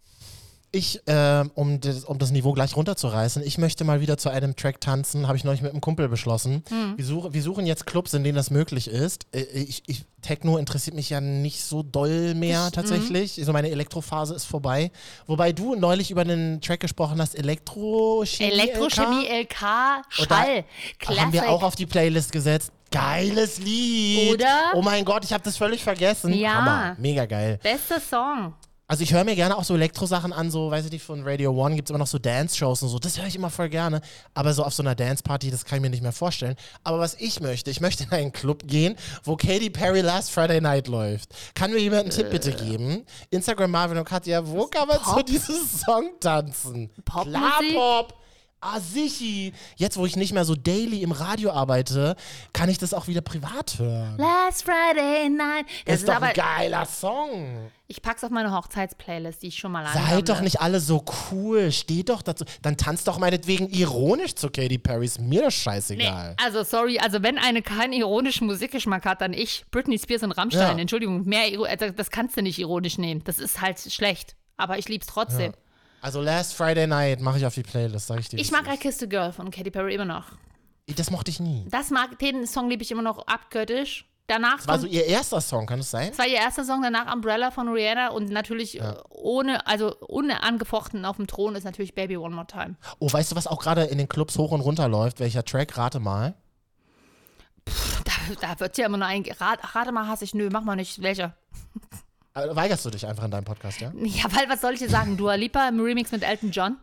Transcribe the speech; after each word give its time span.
Ich, 0.74 1.01
ähm, 1.06 1.51
um, 1.56 1.82
das, 1.82 2.06
um 2.06 2.18
das 2.18 2.32
Niveau 2.32 2.54
gleich 2.54 2.78
runterzureißen, 2.78 3.44
ich 3.44 3.58
möchte 3.58 3.84
mal 3.84 4.00
wieder 4.00 4.18
zu 4.18 4.30
einem 4.30 4.56
Track 4.56 4.80
tanzen, 4.80 5.28
habe 5.28 5.38
ich 5.38 5.44
neulich 5.44 5.62
mit 5.62 5.72
einem 5.72 5.82
Kumpel 5.82 6.08
beschlossen. 6.08 6.63
Hm. 6.70 6.98
Wir, 6.98 7.06
such, 7.06 7.34
wir 7.34 7.44
suchen 7.44 7.66
jetzt 7.66 7.86
Clubs, 7.86 8.13
in 8.13 8.24
denen 8.24 8.38
das 8.38 8.51
möglich 8.51 8.88
ist. 8.88 9.25
Äh, 9.34 9.42
Ich, 9.54 9.84
ich, 9.88 10.06
Techno 10.22 10.58
interessiert 10.58 10.96
mich 10.96 11.10
ja 11.10 11.20
nicht 11.20 11.63
so 11.63 11.84
doll 11.84 12.36
mehr 12.36 12.66
hm. 12.66 12.72
tatsächlich. 12.72 13.42
So 13.44 13.51
meine 13.51 13.70
Elektrophase 13.70 14.34
ist 14.34 14.46
vorbei. 14.46 14.92
Wobei 15.28 15.51
du 15.51 15.75
neulich 15.75 16.10
über 16.10 16.22
einen 16.22 16.62
Track 16.62 16.80
gesprochen 16.80 17.20
hast, 17.20 17.38
Elektrochemie. 17.38 18.51
Elektrochemie 18.51 19.25
LK? 19.25 19.51
LK, 19.51 20.06
Schall, 20.10 20.66
Classic. 21.00 21.22
Haben 21.22 21.34
wir 21.34 21.50
auch 21.50 21.63
auf 21.63 21.75
die 21.75 21.86
Playlist 21.86 22.32
gesetzt. 22.32 22.72
Geiles 22.92 23.60
Lied. 23.60 24.34
Oder? 24.34 24.72
Oh 24.75 24.82
mein 24.82 25.04
Gott, 25.06 25.24
ich 25.25 25.34
habe 25.34 25.44
das 25.44 25.58
völlig 25.58 25.84
vergessen. 25.84 26.34
Ja. 26.34 26.56
Hammer. 26.56 26.96
Mega 26.98 27.25
geil. 27.25 27.60
Bester 27.62 28.00
Song. 28.00 28.54
Also 28.92 29.04
ich 29.04 29.14
höre 29.14 29.24
mir 29.24 29.38
gerne 29.38 29.58
auch 29.58 29.64
so 29.64 29.74
Elektrosachen 29.76 30.34
an, 30.34 30.52
so, 30.52 30.70
weiß 30.70 30.84
ich 30.84 30.92
nicht, 30.92 31.06
von 31.06 31.24
Radio 31.24 31.52
One 31.52 31.78
gibt 31.78 31.88
es 31.88 31.92
immer 31.92 32.00
noch 32.00 32.08
so 32.08 32.20
Dance-Shows 32.20 32.84
und 32.84 32.90
so. 32.90 33.00
Das 33.00 33.18
höre 33.18 33.26
ich 33.26 33.38
immer 33.38 33.50
voll 33.50 33.70
gerne. 33.70 34.02
Aber 34.34 34.54
so 34.54 34.66
auf 34.66 34.74
so 34.74 34.84
einer 34.84 34.96
Dance-Party, 34.96 35.50
das 35.50 35.64
kann 35.64 35.78
ich 35.78 35.82
mir 35.82 35.90
nicht 35.90 36.04
mehr 36.04 36.12
vorstellen. 36.12 36.58
Aber 36.84 37.00
was 37.00 37.14
ich 37.14 37.40
möchte, 37.40 37.72
ich 37.72 37.80
möchte 37.80 38.04
in 38.04 38.12
einen 38.12 38.34
Club 38.34 38.68
gehen, 38.68 38.98
wo 39.24 39.38
Katy 39.38 39.70
Perry 39.70 40.02
Last 40.02 40.32
Friday 40.32 40.60
Night 40.60 40.90
läuft. 40.90 41.30
Kann 41.56 41.72
mir 41.72 41.80
jemand 41.80 42.02
einen 42.02 42.10
Tipp 42.10 42.32
bitte 42.32 42.52
geben? 42.52 43.06
Instagram 43.30 43.72
Marvin 43.72 43.98
und 43.98 44.04
Katja, 44.04 44.46
wo 44.46 44.66
kann 44.66 44.90
man 44.90 44.98
zu 44.98 45.14
Pop? 45.14 45.26
diesem 45.26 45.56
Song 45.66 46.10
tanzen? 46.20 46.90
Popmusik? 47.06 47.40
Klar, 47.40 47.62
Pop. 47.74 48.21
Ah, 48.63 48.80
sichi. 48.80 49.53
Jetzt, 49.75 49.98
wo 49.98 50.06
ich 50.06 50.15
nicht 50.15 50.34
mehr 50.34 50.46
so 50.46 50.53
daily 50.53 51.01
im 51.01 51.12
Radio 51.12 51.51
arbeite, 51.51 52.15
kann 52.53 52.70
ich 52.70 52.77
das 52.77 52.94
auch 52.94 53.08
wieder 53.08 53.22
privat 53.22 53.80
hören. 53.80 54.18
Last 54.20 54.63
Friday 54.63 55.30
Night. 55.30 55.65
Das 55.86 55.96
ist 55.96 56.01
ist 56.01 56.08
doch 56.10 56.15
aber, 56.18 56.27
ein 56.27 56.34
geiler 56.36 56.86
Song. 56.86 57.72
ich 57.88 58.03
pack's 58.03 58.24
auf 58.24 58.30
meine 58.30 58.51
Hochzeitsplaylist, 58.56 59.41
die 59.41 59.48
ich 59.48 59.58
schon 59.58 59.72
mal 59.72 59.84
ansammle. 59.88 60.10
Seid 60.12 60.30
doch 60.30 60.41
nicht 60.41 60.62
alle 60.62 60.80
so 60.80 61.03
cool. 61.32 61.72
Steht 61.72 62.10
doch 62.10 62.22
dazu. 62.22 62.46
Dann 62.62 62.77
tanzt 62.77 63.08
doch 63.08 63.18
meinetwegen 63.18 63.68
ironisch 63.68 64.36
zu 64.36 64.51
Katy 64.51 64.77
Perry. 64.77 65.06
Ist 65.06 65.20
mir 65.20 65.41
das 65.41 65.56
Nee, 65.56 65.62
scheißegal. 65.63 66.36
also 66.44 66.62
sorry, 66.63 67.00
also 67.00 67.24
wenn 67.24 67.39
eine 67.39 67.63
keinen 67.63 67.94
ironischen 67.94 68.46
Musikgeschmack 68.46 69.06
hat, 69.06 69.22
dann 69.22 69.34
ich, 69.34 69.65
Britney 69.72 69.98
Spears 69.98 70.22
und 70.22 70.34
Rammstein. 70.34 70.77
Ja. 70.77 70.82
Entschuldigung, 70.82 71.25
mehr 71.25 71.46
also 71.68 71.89
das 71.89 72.12
kannst 72.12 72.38
du 72.38 72.44
nicht 72.44 72.60
ironisch 72.60 73.00
nehmen. 73.00 73.24
Das 73.24 73.39
ist 73.39 73.60
halt 73.60 73.80
schlecht. 73.80 74.36
Aber 74.58 74.77
ich 74.77 74.88
lieb's 74.88 75.08
trotzdem. 75.08 75.53
Also 76.01 76.20
Last 76.20 76.55
Friday 76.55 76.88
Night 76.88 77.22
mache 77.22 77.38
ich 77.38 77.46
auf 77.46 77.53
die 77.53 77.62
Playlist, 77.63 78.08
sag 78.08 78.20
ich 78.20 78.29
dir. 78.29 78.39
Ich 78.39 78.51
mag 78.51 78.67
es 78.67 78.74
I 78.74 78.77
Kissed 78.77 79.03
a 79.03 79.05
Girl 79.05 79.31
von 79.31 79.51
Katy 79.51 79.70
Perry 79.70 79.93
immer 79.96 80.05
noch. 80.05 80.25
Das 80.96 81.12
mochte 81.12 81.29
ich 81.29 81.39
nie. 81.39 81.65
Das 81.70 81.91
mag, 81.91 82.17
den 82.20 82.48
Song 82.48 82.70
liebe 82.70 82.81
ich 82.84 82.91
immer 82.91 83.03
noch 83.03 83.27
abgöttisch. 83.27 84.08
Danach 84.27 84.58
Das 84.58 84.67
war 84.67 84.79
so 84.79 84.88
ihr 84.88 85.05
erster 85.05 85.41
Song, 85.41 85.65
kann 85.65 85.79
das 85.79 85.91
sein? 85.91 86.10
das 86.10 86.17
war 86.17 86.25
ihr 86.27 86.38
erster 86.38 86.63
Song, 86.63 86.81
danach 86.81 87.13
Umbrella 87.13 87.51
von 87.51 87.67
Rihanna 87.67 88.10
und 88.10 88.29
natürlich 88.29 88.79
äh, 88.79 88.96
ohne, 89.10 89.67
also 89.67 89.96
ohne 90.08 90.41
angefochten 90.43 91.05
auf 91.05 91.17
dem 91.17 91.27
Thron 91.27 91.55
ist 91.55 91.65
natürlich 91.65 91.93
Baby 91.96 92.17
One 92.17 92.34
More 92.34 92.48
Time. 92.48 92.75
Oh, 93.00 93.12
weißt 93.12 93.31
du, 93.31 93.36
was 93.36 93.46
auch 93.46 93.60
gerade 93.60 93.84
in 93.84 93.98
den 93.98 94.08
Clubs 94.08 94.38
hoch 94.38 94.51
und 94.51 94.62
runter 94.62 94.88
läuft? 94.88 95.20
Welcher 95.20 95.43
Track? 95.43 95.77
Rate 95.77 96.00
mal. 96.00 96.36
Da, 97.65 98.12
da 98.39 98.60
wird 98.60 98.77
ja 98.77 98.86
immer 98.86 98.98
nur 98.98 99.08
ein, 99.08 99.24
rat, 99.39 99.75
rate 99.75 99.91
mal 99.91 100.08
hasse 100.08 100.24
ich, 100.24 100.34
nö, 100.34 100.50
mach 100.51 100.63
mal 100.63 100.75
nicht, 100.75 101.01
welcher? 101.01 101.36
Äh, 102.34 102.56
weigerst 102.56 102.86
du 102.86 102.90
dich 102.90 103.06
einfach 103.06 103.26
in 103.26 103.32
deinem 103.32 103.46
Podcast, 103.46 103.82
ja? 103.82 103.92
Ja, 104.04 104.24
weil 104.32 104.50
was 104.50 104.62
soll 104.62 104.74
ich 104.74 104.80
dir 104.80 104.90
sagen? 104.90 105.18
Dua 105.18 105.36
Lipa 105.36 105.68
im 105.68 105.80
Remix 105.80 106.12
mit 106.12 106.24
Elton 106.24 106.52
John? 106.52 106.78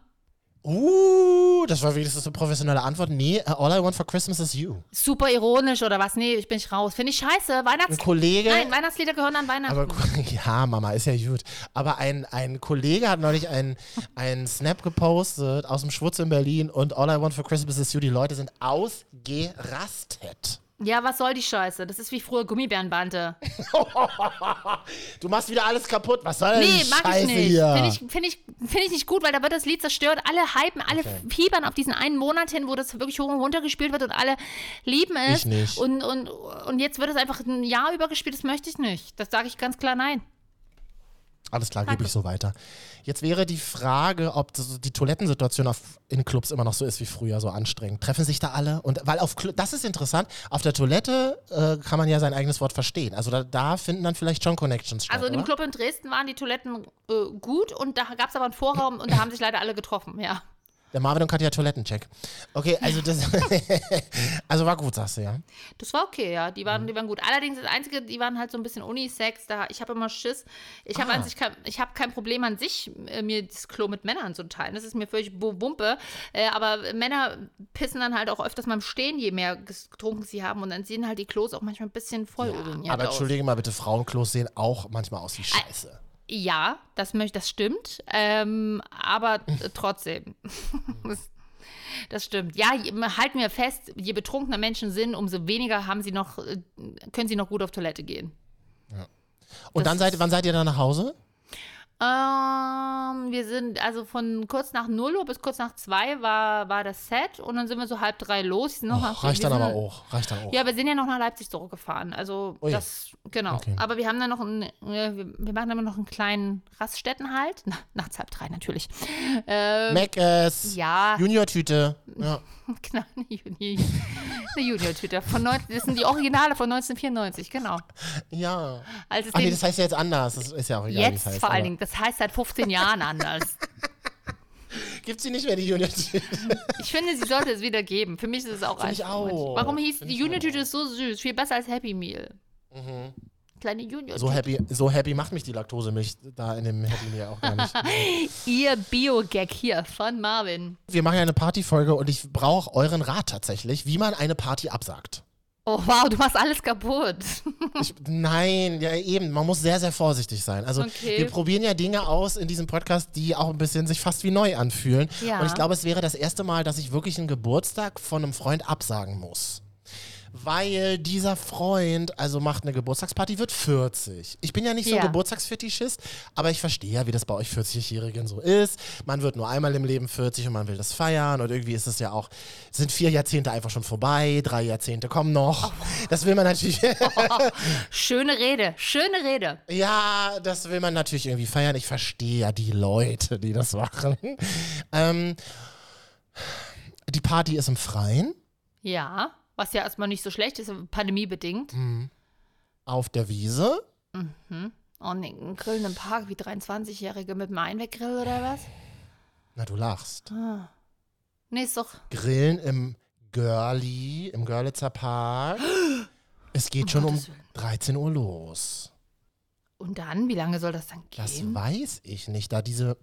Uh, 0.64 1.64
das 1.66 1.82
war 1.82 1.94
wenigstens 1.94 2.26
eine 2.26 2.32
professionelle 2.32 2.82
Antwort. 2.82 3.10
Nee, 3.10 3.40
uh, 3.48 3.52
All 3.52 3.78
I 3.78 3.82
Want 3.82 3.94
for 3.94 4.06
Christmas 4.06 4.40
is 4.40 4.54
You. 4.54 4.76
Super 4.90 5.30
ironisch 5.30 5.82
oder 5.82 5.98
was? 5.98 6.16
Nee, 6.16 6.34
ich 6.34 6.48
bin 6.48 6.56
nicht 6.56 6.72
raus. 6.72 6.94
Finde 6.94 7.10
ich 7.10 7.18
scheiße. 7.18 7.64
Weihnachts 7.64 7.92
Ein 7.92 7.98
Kollege. 7.98 8.50
Nein, 8.50 8.70
Weihnachtslieder 8.70 9.14
gehören 9.14 9.36
an 9.36 9.48
Weihnachten. 9.48 9.78
Aber 9.78 9.86
ja, 10.30 10.66
Mama, 10.66 10.92
ist 10.92 11.06
ja 11.06 11.16
gut. 11.16 11.42
Aber 11.72 11.98
ein, 11.98 12.26
ein 12.26 12.60
Kollege 12.60 13.08
hat 13.08 13.20
neulich 13.20 13.48
einen, 13.48 13.76
einen 14.16 14.46
Snap 14.46 14.82
gepostet 14.82 15.64
aus 15.64 15.82
dem 15.82 15.90
Schwutz 15.90 16.18
in 16.18 16.28
Berlin 16.28 16.70
und 16.70 16.94
All 16.94 17.08
I 17.08 17.20
Want 17.20 17.34
for 17.34 17.44
Christmas 17.44 17.78
is 17.78 17.92
You. 17.92 18.00
Die 18.00 18.10
Leute 18.10 18.34
sind 18.34 18.52
ausgerastet. 18.60 20.60
Ja, 20.80 21.02
was 21.02 21.18
soll 21.18 21.34
die 21.34 21.42
Scheiße? 21.42 21.86
Das 21.88 21.98
ist 21.98 22.12
wie 22.12 22.20
früher 22.20 22.44
Gummibärenbande. 22.44 23.34
Du 25.20 25.28
machst 25.28 25.48
wieder 25.50 25.66
alles 25.66 25.86
kaputt. 25.88 26.20
Was 26.22 26.38
soll 26.38 26.50
denn 26.52 26.60
Nee, 26.60 26.82
die 26.84 26.90
mag 26.90 27.02
Scheiße 27.02 27.20
ich 27.20 27.26
nicht. 27.26 27.58
Finde 27.58 27.88
ich, 27.88 27.98
find 28.12 28.26
ich, 28.26 28.38
find 28.70 28.84
ich 28.84 28.90
nicht 28.92 29.06
gut, 29.06 29.22
weil 29.22 29.32
da 29.32 29.42
wird 29.42 29.52
das 29.52 29.64
Lied 29.66 29.80
zerstört. 29.82 30.20
Alle 30.28 30.40
hypen, 30.54 30.80
alle 30.82 31.00
Okay. 31.00 31.20
fiebern 31.30 31.64
auf 31.64 31.74
diesen 31.74 31.92
einen 31.92 32.16
Monat 32.16 32.50
hin, 32.50 32.66
wo 32.68 32.74
das 32.74 32.94
wirklich 32.98 33.18
hoch 33.20 33.28
und 33.28 33.40
runter 33.40 33.60
gespielt 33.60 33.92
wird 33.92 34.02
und 34.02 34.10
alle 34.12 34.36
lieben 34.84 35.16
es. 35.16 35.40
Ich 35.40 35.46
nicht. 35.46 35.78
Und, 35.78 36.02
und, 36.02 36.28
und 36.28 36.78
jetzt 36.78 36.98
wird 36.98 37.10
es 37.10 37.16
einfach 37.16 37.40
ein 37.40 37.64
Jahr 37.64 37.92
über 37.92 38.08
gespielt. 38.08 38.34
Das 38.36 38.44
möchte 38.44 38.70
ich 38.70 38.78
nicht. 38.78 39.18
Das 39.18 39.28
sage 39.30 39.48
ich 39.48 39.58
ganz 39.58 39.78
klar 39.78 39.94
nein. 39.96 40.22
Alles 41.50 41.70
klar, 41.70 41.86
gebe 41.86 42.04
ich 42.04 42.12
so 42.12 42.24
weiter. 42.24 42.52
Jetzt 43.04 43.22
wäre 43.22 43.46
die 43.46 43.56
Frage, 43.56 44.34
ob 44.34 44.52
die 44.54 44.90
Toilettensituation 44.90 45.66
auf, 45.66 45.98
in 46.08 46.24
Clubs 46.24 46.50
immer 46.50 46.64
noch 46.64 46.74
so 46.74 46.84
ist 46.84 47.00
wie 47.00 47.06
früher, 47.06 47.40
so 47.40 47.48
anstrengend. 47.48 48.02
Treffen 48.02 48.24
sich 48.24 48.38
da 48.38 48.50
alle? 48.50 48.82
Und 48.82 49.00
weil 49.04 49.18
auf 49.18 49.36
Cl- 49.36 49.52
das 49.52 49.72
ist 49.72 49.84
interessant, 49.84 50.28
auf 50.50 50.62
der 50.62 50.74
Toilette 50.74 51.38
äh, 51.50 51.78
kann 51.78 51.98
man 51.98 52.08
ja 52.08 52.20
sein 52.20 52.34
eigenes 52.34 52.60
Wort 52.60 52.72
verstehen. 52.72 53.14
Also 53.14 53.30
da, 53.30 53.44
da 53.44 53.76
finden 53.76 54.02
dann 54.02 54.14
vielleicht 54.14 54.44
schon 54.44 54.56
Connections 54.56 55.06
statt. 55.06 55.14
Also 55.14 55.26
in 55.26 55.32
dem 55.32 55.42
oder? 55.42 55.54
Club 55.54 55.60
in 55.66 55.70
Dresden 55.70 56.10
waren 56.10 56.26
die 56.26 56.34
Toiletten 56.34 56.84
äh, 57.08 57.14
gut 57.40 57.72
und 57.72 57.96
da 57.96 58.04
gab 58.16 58.28
es 58.28 58.36
aber 58.36 58.44
einen 58.44 58.54
Vorraum 58.54 59.00
und 59.00 59.10
da 59.10 59.18
haben 59.18 59.30
sich 59.30 59.40
leider 59.40 59.60
alle 59.60 59.74
getroffen, 59.74 60.20
ja. 60.20 60.42
Der 60.92 61.00
Marvin 61.00 61.22
und 61.22 61.28
Katja 61.30 61.50
Toilettencheck. 61.50 62.08
Okay, 62.54 62.78
also 62.80 63.02
das 63.02 63.20
also 64.48 64.64
war 64.64 64.76
gut, 64.76 64.94
sagst 64.94 65.18
du, 65.18 65.20
ja. 65.22 65.36
Das 65.76 65.92
war 65.92 66.04
okay, 66.04 66.32
ja. 66.32 66.50
Die 66.50 66.62
Mhm. 66.62 66.66
waren, 66.66 66.86
die 66.86 66.94
waren 66.94 67.06
gut. 67.06 67.20
Allerdings 67.28 67.60
das 67.60 67.70
Einzige, 67.70 68.00
die 68.02 68.18
waren 68.20 68.38
halt 68.38 68.50
so 68.50 68.56
ein 68.58 68.62
bisschen 68.62 68.82
Unisex. 68.82 69.46
Da, 69.46 69.66
ich 69.68 69.80
habe 69.82 69.92
immer 69.92 70.08
Schiss. 70.08 70.44
Ich 70.84 70.98
habe 70.98 71.12
Ah. 71.12 71.16
an 71.16 71.24
sich 71.24 71.36
kein, 71.36 71.54
ich 71.64 71.78
habe 71.78 71.90
kein 71.94 72.12
Problem 72.12 72.42
an 72.44 72.56
sich, 72.56 72.90
äh, 73.06 73.20
mir 73.22 73.42
das 73.46 73.68
Klo 73.68 73.86
mit 73.88 74.04
Männern 74.04 74.34
zu 74.34 74.44
teilen. 74.48 74.74
Das 74.74 74.84
ist 74.84 74.94
mir 74.94 75.06
völlig 75.06 75.32
Wumpe. 75.40 75.98
Äh, 76.32 76.48
aber 76.48 76.94
Männer 76.94 77.36
pissen 77.74 78.00
dann 78.00 78.16
halt 78.18 78.30
auch 78.30 78.40
öfters 78.40 78.66
mal 78.66 78.74
im 78.74 78.80
Stehen, 78.80 79.18
je 79.18 79.30
mehr 79.30 79.56
getrunken 79.56 80.22
sie 80.22 80.42
haben. 80.42 80.62
Und 80.62 80.70
dann 80.70 80.84
sehen 80.84 81.06
halt 81.06 81.18
die 81.18 81.26
Klos 81.26 81.52
auch 81.52 81.60
manchmal 81.62 81.88
ein 81.88 81.92
bisschen 81.92 82.26
voll 82.26 82.50
uriniert 82.50 82.92
Aber 82.94 83.02
aus. 83.04 83.08
entschuldige 83.10 83.44
mal 83.44 83.56
bitte, 83.56 83.72
Frauenklos 83.72 84.32
sehen 84.32 84.48
auch 84.54 84.88
manchmal 84.88 85.20
aus 85.20 85.36
wie 85.38 85.44
Scheiße. 85.44 86.00
Ja, 86.28 86.78
das, 86.94 87.12
das 87.32 87.48
stimmt. 87.48 88.02
Ähm, 88.12 88.82
aber 88.90 89.40
trotzdem. 89.74 90.34
das, 91.04 91.30
das 92.10 92.24
stimmt. 92.24 92.54
Ja, 92.56 92.70
halten 92.70 93.38
wir 93.38 93.50
fest, 93.50 93.92
je 93.96 94.12
betrunkener 94.12 94.58
Menschen 94.58 94.90
sind, 94.90 95.14
umso 95.14 95.46
weniger 95.46 95.86
haben 95.86 96.02
sie 96.02 96.12
noch, 96.12 96.38
äh, 96.38 96.58
können 97.12 97.28
sie 97.28 97.36
noch 97.36 97.48
gut 97.48 97.62
auf 97.62 97.70
Toilette 97.70 98.02
gehen. 98.02 98.32
Und 99.72 99.86
dann 99.86 99.98
seid, 99.98 100.18
wann 100.18 100.30
seid 100.30 100.44
ihr 100.46 100.52
dann 100.52 100.66
nach 100.66 100.76
Hause? 100.76 101.14
Ähm, 102.00 103.32
wir 103.32 103.44
sind 103.44 103.82
also 103.84 104.04
von 104.04 104.46
kurz 104.46 104.72
nach 104.72 104.86
0 104.86 105.16
Uhr 105.16 105.24
bis 105.24 105.40
kurz 105.40 105.58
nach 105.58 105.74
2 105.74 106.22
war, 106.22 106.68
war 106.68 106.84
das 106.84 107.08
Set 107.08 107.40
und 107.40 107.56
dann 107.56 107.66
sind 107.66 107.78
wir 107.78 107.88
so 107.88 107.98
halb 108.00 108.18
drei 108.20 108.42
los. 108.42 108.78
Och, 108.78 108.82
nach- 108.84 109.24
reicht 109.24 109.42
dann 109.42 109.52
sind- 109.52 109.60
aber 109.62 109.74
auch. 109.74 110.12
Reicht 110.12 110.30
dann 110.30 110.46
auch. 110.46 110.52
Ja, 110.52 110.64
wir 110.64 110.74
sind 110.74 110.86
ja 110.86 110.94
noch 110.94 111.06
nach 111.06 111.18
Leipzig 111.18 111.50
zurückgefahren. 111.50 112.12
Also 112.12 112.56
Ui. 112.60 112.70
das, 112.70 113.08
genau. 113.30 113.56
Okay. 113.56 113.74
Aber 113.78 113.96
wir 113.96 114.06
haben 114.06 114.20
dann 114.20 114.30
noch 114.30 114.38
einen, 114.40 114.62
äh, 114.62 115.12
wir, 115.38 115.52
machen 115.52 115.70
immer 115.72 115.82
noch 115.82 115.96
einen 115.96 116.06
kleinen 116.06 116.62
Raststättenhalt. 116.78 117.62
Na, 117.64 117.76
nachts 117.94 118.18
halb 118.20 118.30
drei 118.30 118.48
natürlich. 118.48 118.88
Ähm, 119.48 119.94
Meckes. 119.94 120.76
ja, 120.76 121.16
Junior-Tüte. 121.18 121.96
Ja. 122.16 122.38
genau, 122.82 123.02
eine 123.16 123.24
Juni- 123.28 123.80
eine 124.56 124.66
Junior-Tüte. 124.66 125.20
Von 125.22 125.42
neun- 125.42 125.58
Das 125.68 125.82
sind 125.84 125.98
die 125.98 126.04
Originale 126.04 126.54
von 126.54 126.70
1994, 126.70 127.50
genau. 127.50 127.76
ja. 128.30 128.82
Als 129.08 129.26
es 129.26 129.34
Ach 129.34 129.38
nee, 129.40 129.50
das 129.50 129.62
heißt 129.62 129.78
ja 129.78 129.84
jetzt 129.84 129.94
anders. 129.94 130.34
Das 130.36 130.52
ist 130.52 130.68
ja 130.68 130.78
auch 130.80 130.86
egal, 130.86 131.10
jetzt 131.12 131.26
heißt. 131.26 131.40
vor 131.40 131.50
allen 131.50 131.64
Dingen, 131.64 131.78
das 131.90 131.98
heißt 132.00 132.18
seit 132.18 132.32
15 132.32 132.70
Jahren 132.70 133.02
anders. 133.02 133.42
Gibt's 135.04 135.22
die 135.22 135.30
nicht 135.30 135.46
mehr, 135.46 135.56
die 135.56 135.66
Junior-Tüte? 135.66 136.20
Ich 136.80 136.90
finde, 136.90 137.16
sie 137.16 137.26
sollte 137.26 137.50
es 137.52 137.60
wieder 137.62 137.82
geben. 137.82 138.18
Für 138.18 138.26
mich 138.28 138.44
ist 138.44 138.52
es 138.52 138.62
auch 138.62 138.78
Finde 138.78 138.92
ich 138.92 139.04
einfach- 139.04 139.14
auch. 139.16 139.56
Warum 139.56 139.78
hieß 139.78 140.00
die 140.00 140.58
ist 140.58 140.70
so 140.70 140.86
süß, 140.86 141.20
viel 141.20 141.32
besser 141.34 141.54
als 141.54 141.66
Happy 141.68 141.94
Meal. 141.94 142.34
Kleine 143.60 143.82
Junior-Tüte. 143.82 144.18
So 144.18 144.30
happy, 144.30 144.58
so 144.68 144.90
happy 144.90 145.14
macht 145.14 145.32
mich 145.32 145.42
die 145.42 145.52
Laktosemilch 145.52 146.16
da 146.36 146.54
in 146.56 146.64
dem 146.64 146.84
Happy 146.84 147.06
Meal 147.16 147.28
auch 147.28 147.40
gar 147.40 147.56
nicht. 147.56 147.74
Ihr 148.46 148.76
Bio-Gag 148.76 149.52
hier 149.52 149.84
von 149.84 150.20
Marvin. 150.20 150.76
Wir 150.88 151.02
machen 151.02 151.16
ja 151.16 151.22
eine 151.22 151.32
Partyfolge 151.32 151.94
und 151.94 152.08
ich 152.08 152.30
brauche 152.30 152.72
euren 152.74 153.02
Rat 153.02 153.30
tatsächlich, 153.30 153.86
wie 153.86 153.98
man 153.98 154.14
eine 154.14 154.34
Party 154.34 154.68
absagt. 154.68 155.24
Oh 155.70 155.78
wow, 155.84 156.08
du 156.08 156.16
machst 156.16 156.34
alles 156.36 156.62
kaputt. 156.62 157.16
Ich, 157.80 157.94
nein, 158.08 158.80
ja 158.80 158.94
eben, 158.96 159.30
man 159.30 159.44
muss 159.46 159.60
sehr, 159.60 159.78
sehr 159.78 159.92
vorsichtig 159.92 160.42
sein. 160.42 160.64
Also 160.64 160.82
Okay. 160.82 161.18
wir 161.18 161.26
probieren 161.26 161.62
ja 161.62 161.74
Dinge 161.74 162.08
aus 162.08 162.36
in 162.36 162.48
diesem 162.48 162.66
Podcast, 162.66 163.10
die 163.14 163.36
auch 163.36 163.50
ein 163.50 163.58
bisschen 163.58 163.86
sich 163.86 164.00
fast 164.00 164.24
wie 164.24 164.30
neu 164.30 164.56
anfühlen. 164.56 165.08
Ja. 165.24 165.40
Und 165.40 165.46
ich 165.46 165.54
glaube, 165.54 165.74
es 165.74 165.84
wäre 165.84 166.00
das 166.00 166.14
erste 166.14 166.42
Mal, 166.42 166.64
dass 166.64 166.78
ich 166.78 166.90
wirklich 166.90 167.18
einen 167.18 167.28
Geburtstag 167.28 168.00
von 168.00 168.24
einem 168.24 168.32
Freund 168.32 168.68
absagen 168.68 169.18
muss. 169.20 169.62
Weil 170.44 170.98
dieser 170.98 171.36
Freund, 171.36 172.18
also 172.18 172.40
macht 172.40 172.62
eine 172.64 172.72
Geburtstagsparty, 172.72 173.38
wird 173.38 173.52
40. 173.52 174.38
Ich 174.40 174.52
bin 174.52 174.64
ja 174.64 174.72
nicht 174.74 174.86
so 174.88 174.94
ein 174.94 174.98
Ja. 174.98 175.06
Geburtstagsfetischist, 175.06 176.00
aber 176.34 176.50
ich 176.50 176.60
verstehe 176.60 176.90
ja, 176.92 177.06
wie 177.06 177.10
das 177.10 177.24
bei 177.24 177.34
euch 177.34 177.48
40-Jährigen 177.48 178.26
so 178.26 178.40
ist. 178.40 178.78
Man 179.04 179.22
wird 179.22 179.36
nur 179.36 179.48
einmal 179.48 179.74
im 179.74 179.84
Leben 179.84 180.08
40 180.08 180.46
und 180.46 180.52
man 180.52 180.68
will 180.68 180.76
das 180.76 180.92
feiern 180.92 181.40
und 181.40 181.50
irgendwie 181.50 181.72
ist 181.74 181.86
es 181.86 181.98
ja 181.98 182.12
auch, 182.12 182.28
sind 182.72 182.92
vier 182.92 183.10
Jahrzehnte 183.10 183.50
einfach 183.50 183.70
schon 183.70 183.82
vorbei, 183.82 184.40
drei 184.44 184.62
Jahrzehnte 184.62 185.08
kommen 185.08 185.32
noch. 185.32 185.72
Das 186.08 186.24
will 186.24 186.34
man 186.34 186.44
natürlich, 186.44 186.80
Schöne 187.90 188.38
Rede, 188.38 188.74
schöne 188.76 189.16
Rede. 189.24 189.58
ja, 189.68 190.38
das 190.42 190.68
will 190.70 190.80
man 190.80 190.94
natürlich 190.94 191.26
irgendwie 191.26 191.46
feiern. 191.46 191.76
Ich 191.76 191.86
verstehe 191.86 192.40
ja 192.40 192.52
die 192.52 192.70
Leute, 192.72 193.38
die 193.38 193.52
das 193.52 193.72
machen. 193.74 194.16
Ähm, 194.92 195.36
die 197.10 197.20
Party 197.20 197.56
ist 197.56 197.68
im 197.68 197.76
Freien, 197.76 198.34
Ja, 198.82 199.32
was 199.58 199.72
ja 199.74 199.82
erstmal 199.82 200.08
nicht 200.08 200.22
so 200.22 200.30
schlecht 200.30 200.58
ist, 200.58 200.70
pandemiebedingt. 200.90 201.72
Mhm. 201.74 202.10
auf 202.84 203.08
der 203.10 203.28
Wiese. 203.28 203.82
Oh 205.00 205.14
nee, 205.14 205.34
ein 205.38 205.56
Grillen 205.56 205.84
im 205.84 205.94
Park 205.94 206.28
wie 206.28 206.34
23-Jährige 206.34 207.34
mit 207.34 207.48
einem 207.50 207.58
Einweggrill 207.58 208.18
oder 208.18 208.42
was? 208.42 208.60
Na, 209.54 209.64
du 209.64 209.76
lachst. 209.76 210.32
Nee, 211.50 211.62
ist 211.64 211.76
doch. 211.76 211.88
Grillen 212.10 212.58
im 212.58 212.96
Görli, 213.32 214.28
im 214.28 214.44
Görlitzer 214.44 214.90
Park. 214.90 215.60
Es 216.54 216.70
geht 216.70 216.90
schon 216.90 217.04
um 217.04 217.10
Gottes 217.14 217.28
Willen. 217.28 217.40
13 217.54 217.96
Uhr 217.96 218.10
los. 218.10 218.90
Und 219.76 219.98
dann, 219.98 220.28
wie 220.28 220.34
lange 220.34 220.58
soll 220.58 220.72
das 220.72 220.86
dann 220.88 221.04
Das 221.14 221.34
gehen? 221.36 221.54
weiß 221.54 222.00
ich 222.04 222.26
nicht, 222.26 222.50
da 222.52 222.62
diese, 222.62 222.96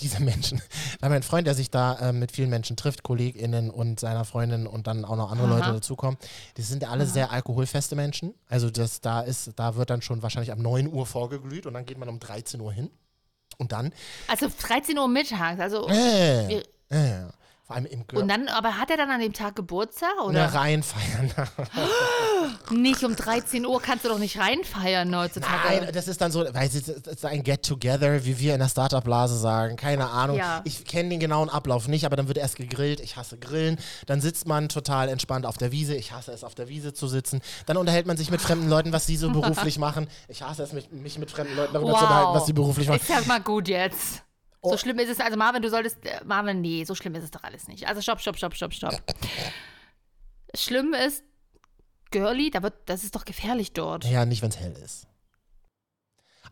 diese 0.00 0.20
Menschen, 0.22 0.60
da 1.00 1.08
mein 1.08 1.22
Freund, 1.22 1.46
der 1.46 1.54
sich 1.54 1.70
da 1.70 1.94
äh, 1.98 2.12
mit 2.12 2.32
vielen 2.32 2.50
Menschen 2.50 2.76
trifft, 2.76 3.02
KollegInnen 3.02 3.70
und 3.70 4.00
seiner 4.00 4.24
Freundin 4.24 4.66
und 4.66 4.86
dann 4.86 5.04
auch 5.04 5.16
noch 5.16 5.30
andere 5.30 5.48
Aha. 5.48 5.56
Leute 5.58 5.72
dazukommen, 5.74 6.18
die 6.56 6.62
sind 6.62 6.82
ja 6.82 6.90
alle 6.90 7.06
sehr 7.06 7.30
alkoholfeste 7.32 7.96
Menschen. 7.96 8.34
Also 8.48 8.70
das, 8.70 9.00
da 9.00 9.20
ist, 9.20 9.52
da 9.56 9.76
wird 9.76 9.90
dann 9.90 10.02
schon 10.02 10.22
wahrscheinlich 10.22 10.52
ab 10.52 10.58
9 10.58 10.92
Uhr 10.92 11.06
vorgeglüht 11.06 11.66
und 11.66 11.74
dann 11.74 11.86
geht 11.86 11.98
man 11.98 12.08
um 12.08 12.18
13 12.20 12.60
Uhr 12.60 12.72
hin. 12.72 12.90
Und 13.58 13.72
dann, 13.72 13.92
Also 14.26 14.48
13 14.66 14.98
Uhr 14.98 15.06
mittags, 15.08 15.60
also. 15.60 15.88
äh, 15.88 16.48
Wir- 16.48 16.62
äh, 16.90 17.24
vor 17.66 17.76
allem 17.76 17.86
im 17.86 18.06
Gör 18.06 18.20
Und 18.20 18.28
dann, 18.28 18.48
aber 18.48 18.76
hat 18.76 18.90
er 18.90 18.98
dann 18.98 19.10
an 19.10 19.20
dem 19.20 19.32
Tag 19.32 19.56
Geburtstag 19.56 20.10
na, 20.18 20.24
oder? 20.24 20.46
reinfeiern. 20.48 21.32
Nicht 22.70 23.02
um 23.04 23.16
13 23.16 23.64
Uhr 23.64 23.80
kannst 23.80 24.04
du 24.04 24.10
doch 24.10 24.18
nicht 24.18 24.38
reinfeiern 24.38 25.16
heutzutage. 25.16 25.80
Nein, 25.80 25.88
das 25.94 26.06
ist 26.06 26.20
dann 26.20 26.30
so, 26.30 26.44
ich, 26.44 26.52
das 26.52 26.74
ist 26.74 27.24
ein 27.24 27.42
Get-Together, 27.42 28.26
wie 28.26 28.38
wir 28.38 28.52
in 28.52 28.60
der 28.60 28.68
Startup-Blase 28.68 29.38
sagen. 29.38 29.76
Keine 29.76 30.10
Ahnung. 30.10 30.36
Ja. 30.36 30.60
Ich 30.64 30.84
kenne 30.84 31.08
den 31.08 31.20
genauen 31.20 31.48
Ablauf 31.48 31.88
nicht, 31.88 32.04
aber 32.04 32.16
dann 32.16 32.28
wird 32.28 32.36
erst 32.36 32.56
gegrillt. 32.56 33.00
Ich 33.00 33.16
hasse 33.16 33.38
Grillen. 33.38 33.78
Dann 34.04 34.20
sitzt 34.20 34.46
man 34.46 34.68
total 34.68 35.08
entspannt 35.08 35.46
auf 35.46 35.56
der 35.56 35.72
Wiese. 35.72 35.94
Ich 35.94 36.12
hasse 36.12 36.32
es, 36.32 36.44
auf 36.44 36.54
der 36.54 36.68
Wiese 36.68 36.92
zu 36.92 37.08
sitzen. 37.08 37.40
Dann 37.64 37.78
unterhält 37.78 38.06
man 38.06 38.18
sich 38.18 38.30
mit 38.30 38.42
fremden 38.42 38.68
Leuten, 38.68 38.92
was 38.92 39.06
sie 39.06 39.16
so 39.16 39.30
beruflich 39.30 39.78
machen. 39.78 40.06
Ich 40.28 40.42
hasse 40.42 40.62
es, 40.64 40.74
mich, 40.74 40.90
mich 40.92 41.18
mit 41.18 41.30
fremden 41.30 41.56
Leuten 41.56 41.72
darüber 41.72 41.92
zu 41.92 42.04
unterhalten, 42.04 42.34
was 42.34 42.44
sie 42.44 42.52
beruflich 42.52 42.88
machen. 42.88 43.00
Ist 43.00 43.08
ja 43.08 43.22
mal 43.26 43.40
gut 43.40 43.68
jetzt. 43.68 44.22
Oh. 44.64 44.70
So 44.70 44.78
schlimm 44.78 44.98
ist 44.98 45.10
es, 45.10 45.20
also 45.20 45.36
Marvin, 45.36 45.60
du 45.60 45.68
solltest, 45.68 45.98
äh, 46.06 46.24
Marvin, 46.24 46.62
nee, 46.62 46.84
so 46.84 46.94
schlimm 46.94 47.14
ist 47.16 47.24
es 47.24 47.30
doch 47.30 47.42
alles 47.42 47.68
nicht. 47.68 47.86
Also 47.86 48.00
stopp, 48.00 48.18
stopp, 48.22 48.38
stopp, 48.38 48.54
stopp, 48.54 48.72
stopp. 48.72 48.94
schlimm 50.56 50.94
ist, 50.94 51.22
Girlie, 52.10 52.50
da 52.50 52.62
wird, 52.62 52.72
das 52.86 53.04
ist 53.04 53.14
doch 53.14 53.26
gefährlich 53.26 53.74
dort. 53.74 54.06
Ja, 54.06 54.24
nicht, 54.24 54.40
wenn 54.40 54.48
es 54.48 54.58
hell 54.58 54.72
ist. 54.82 55.06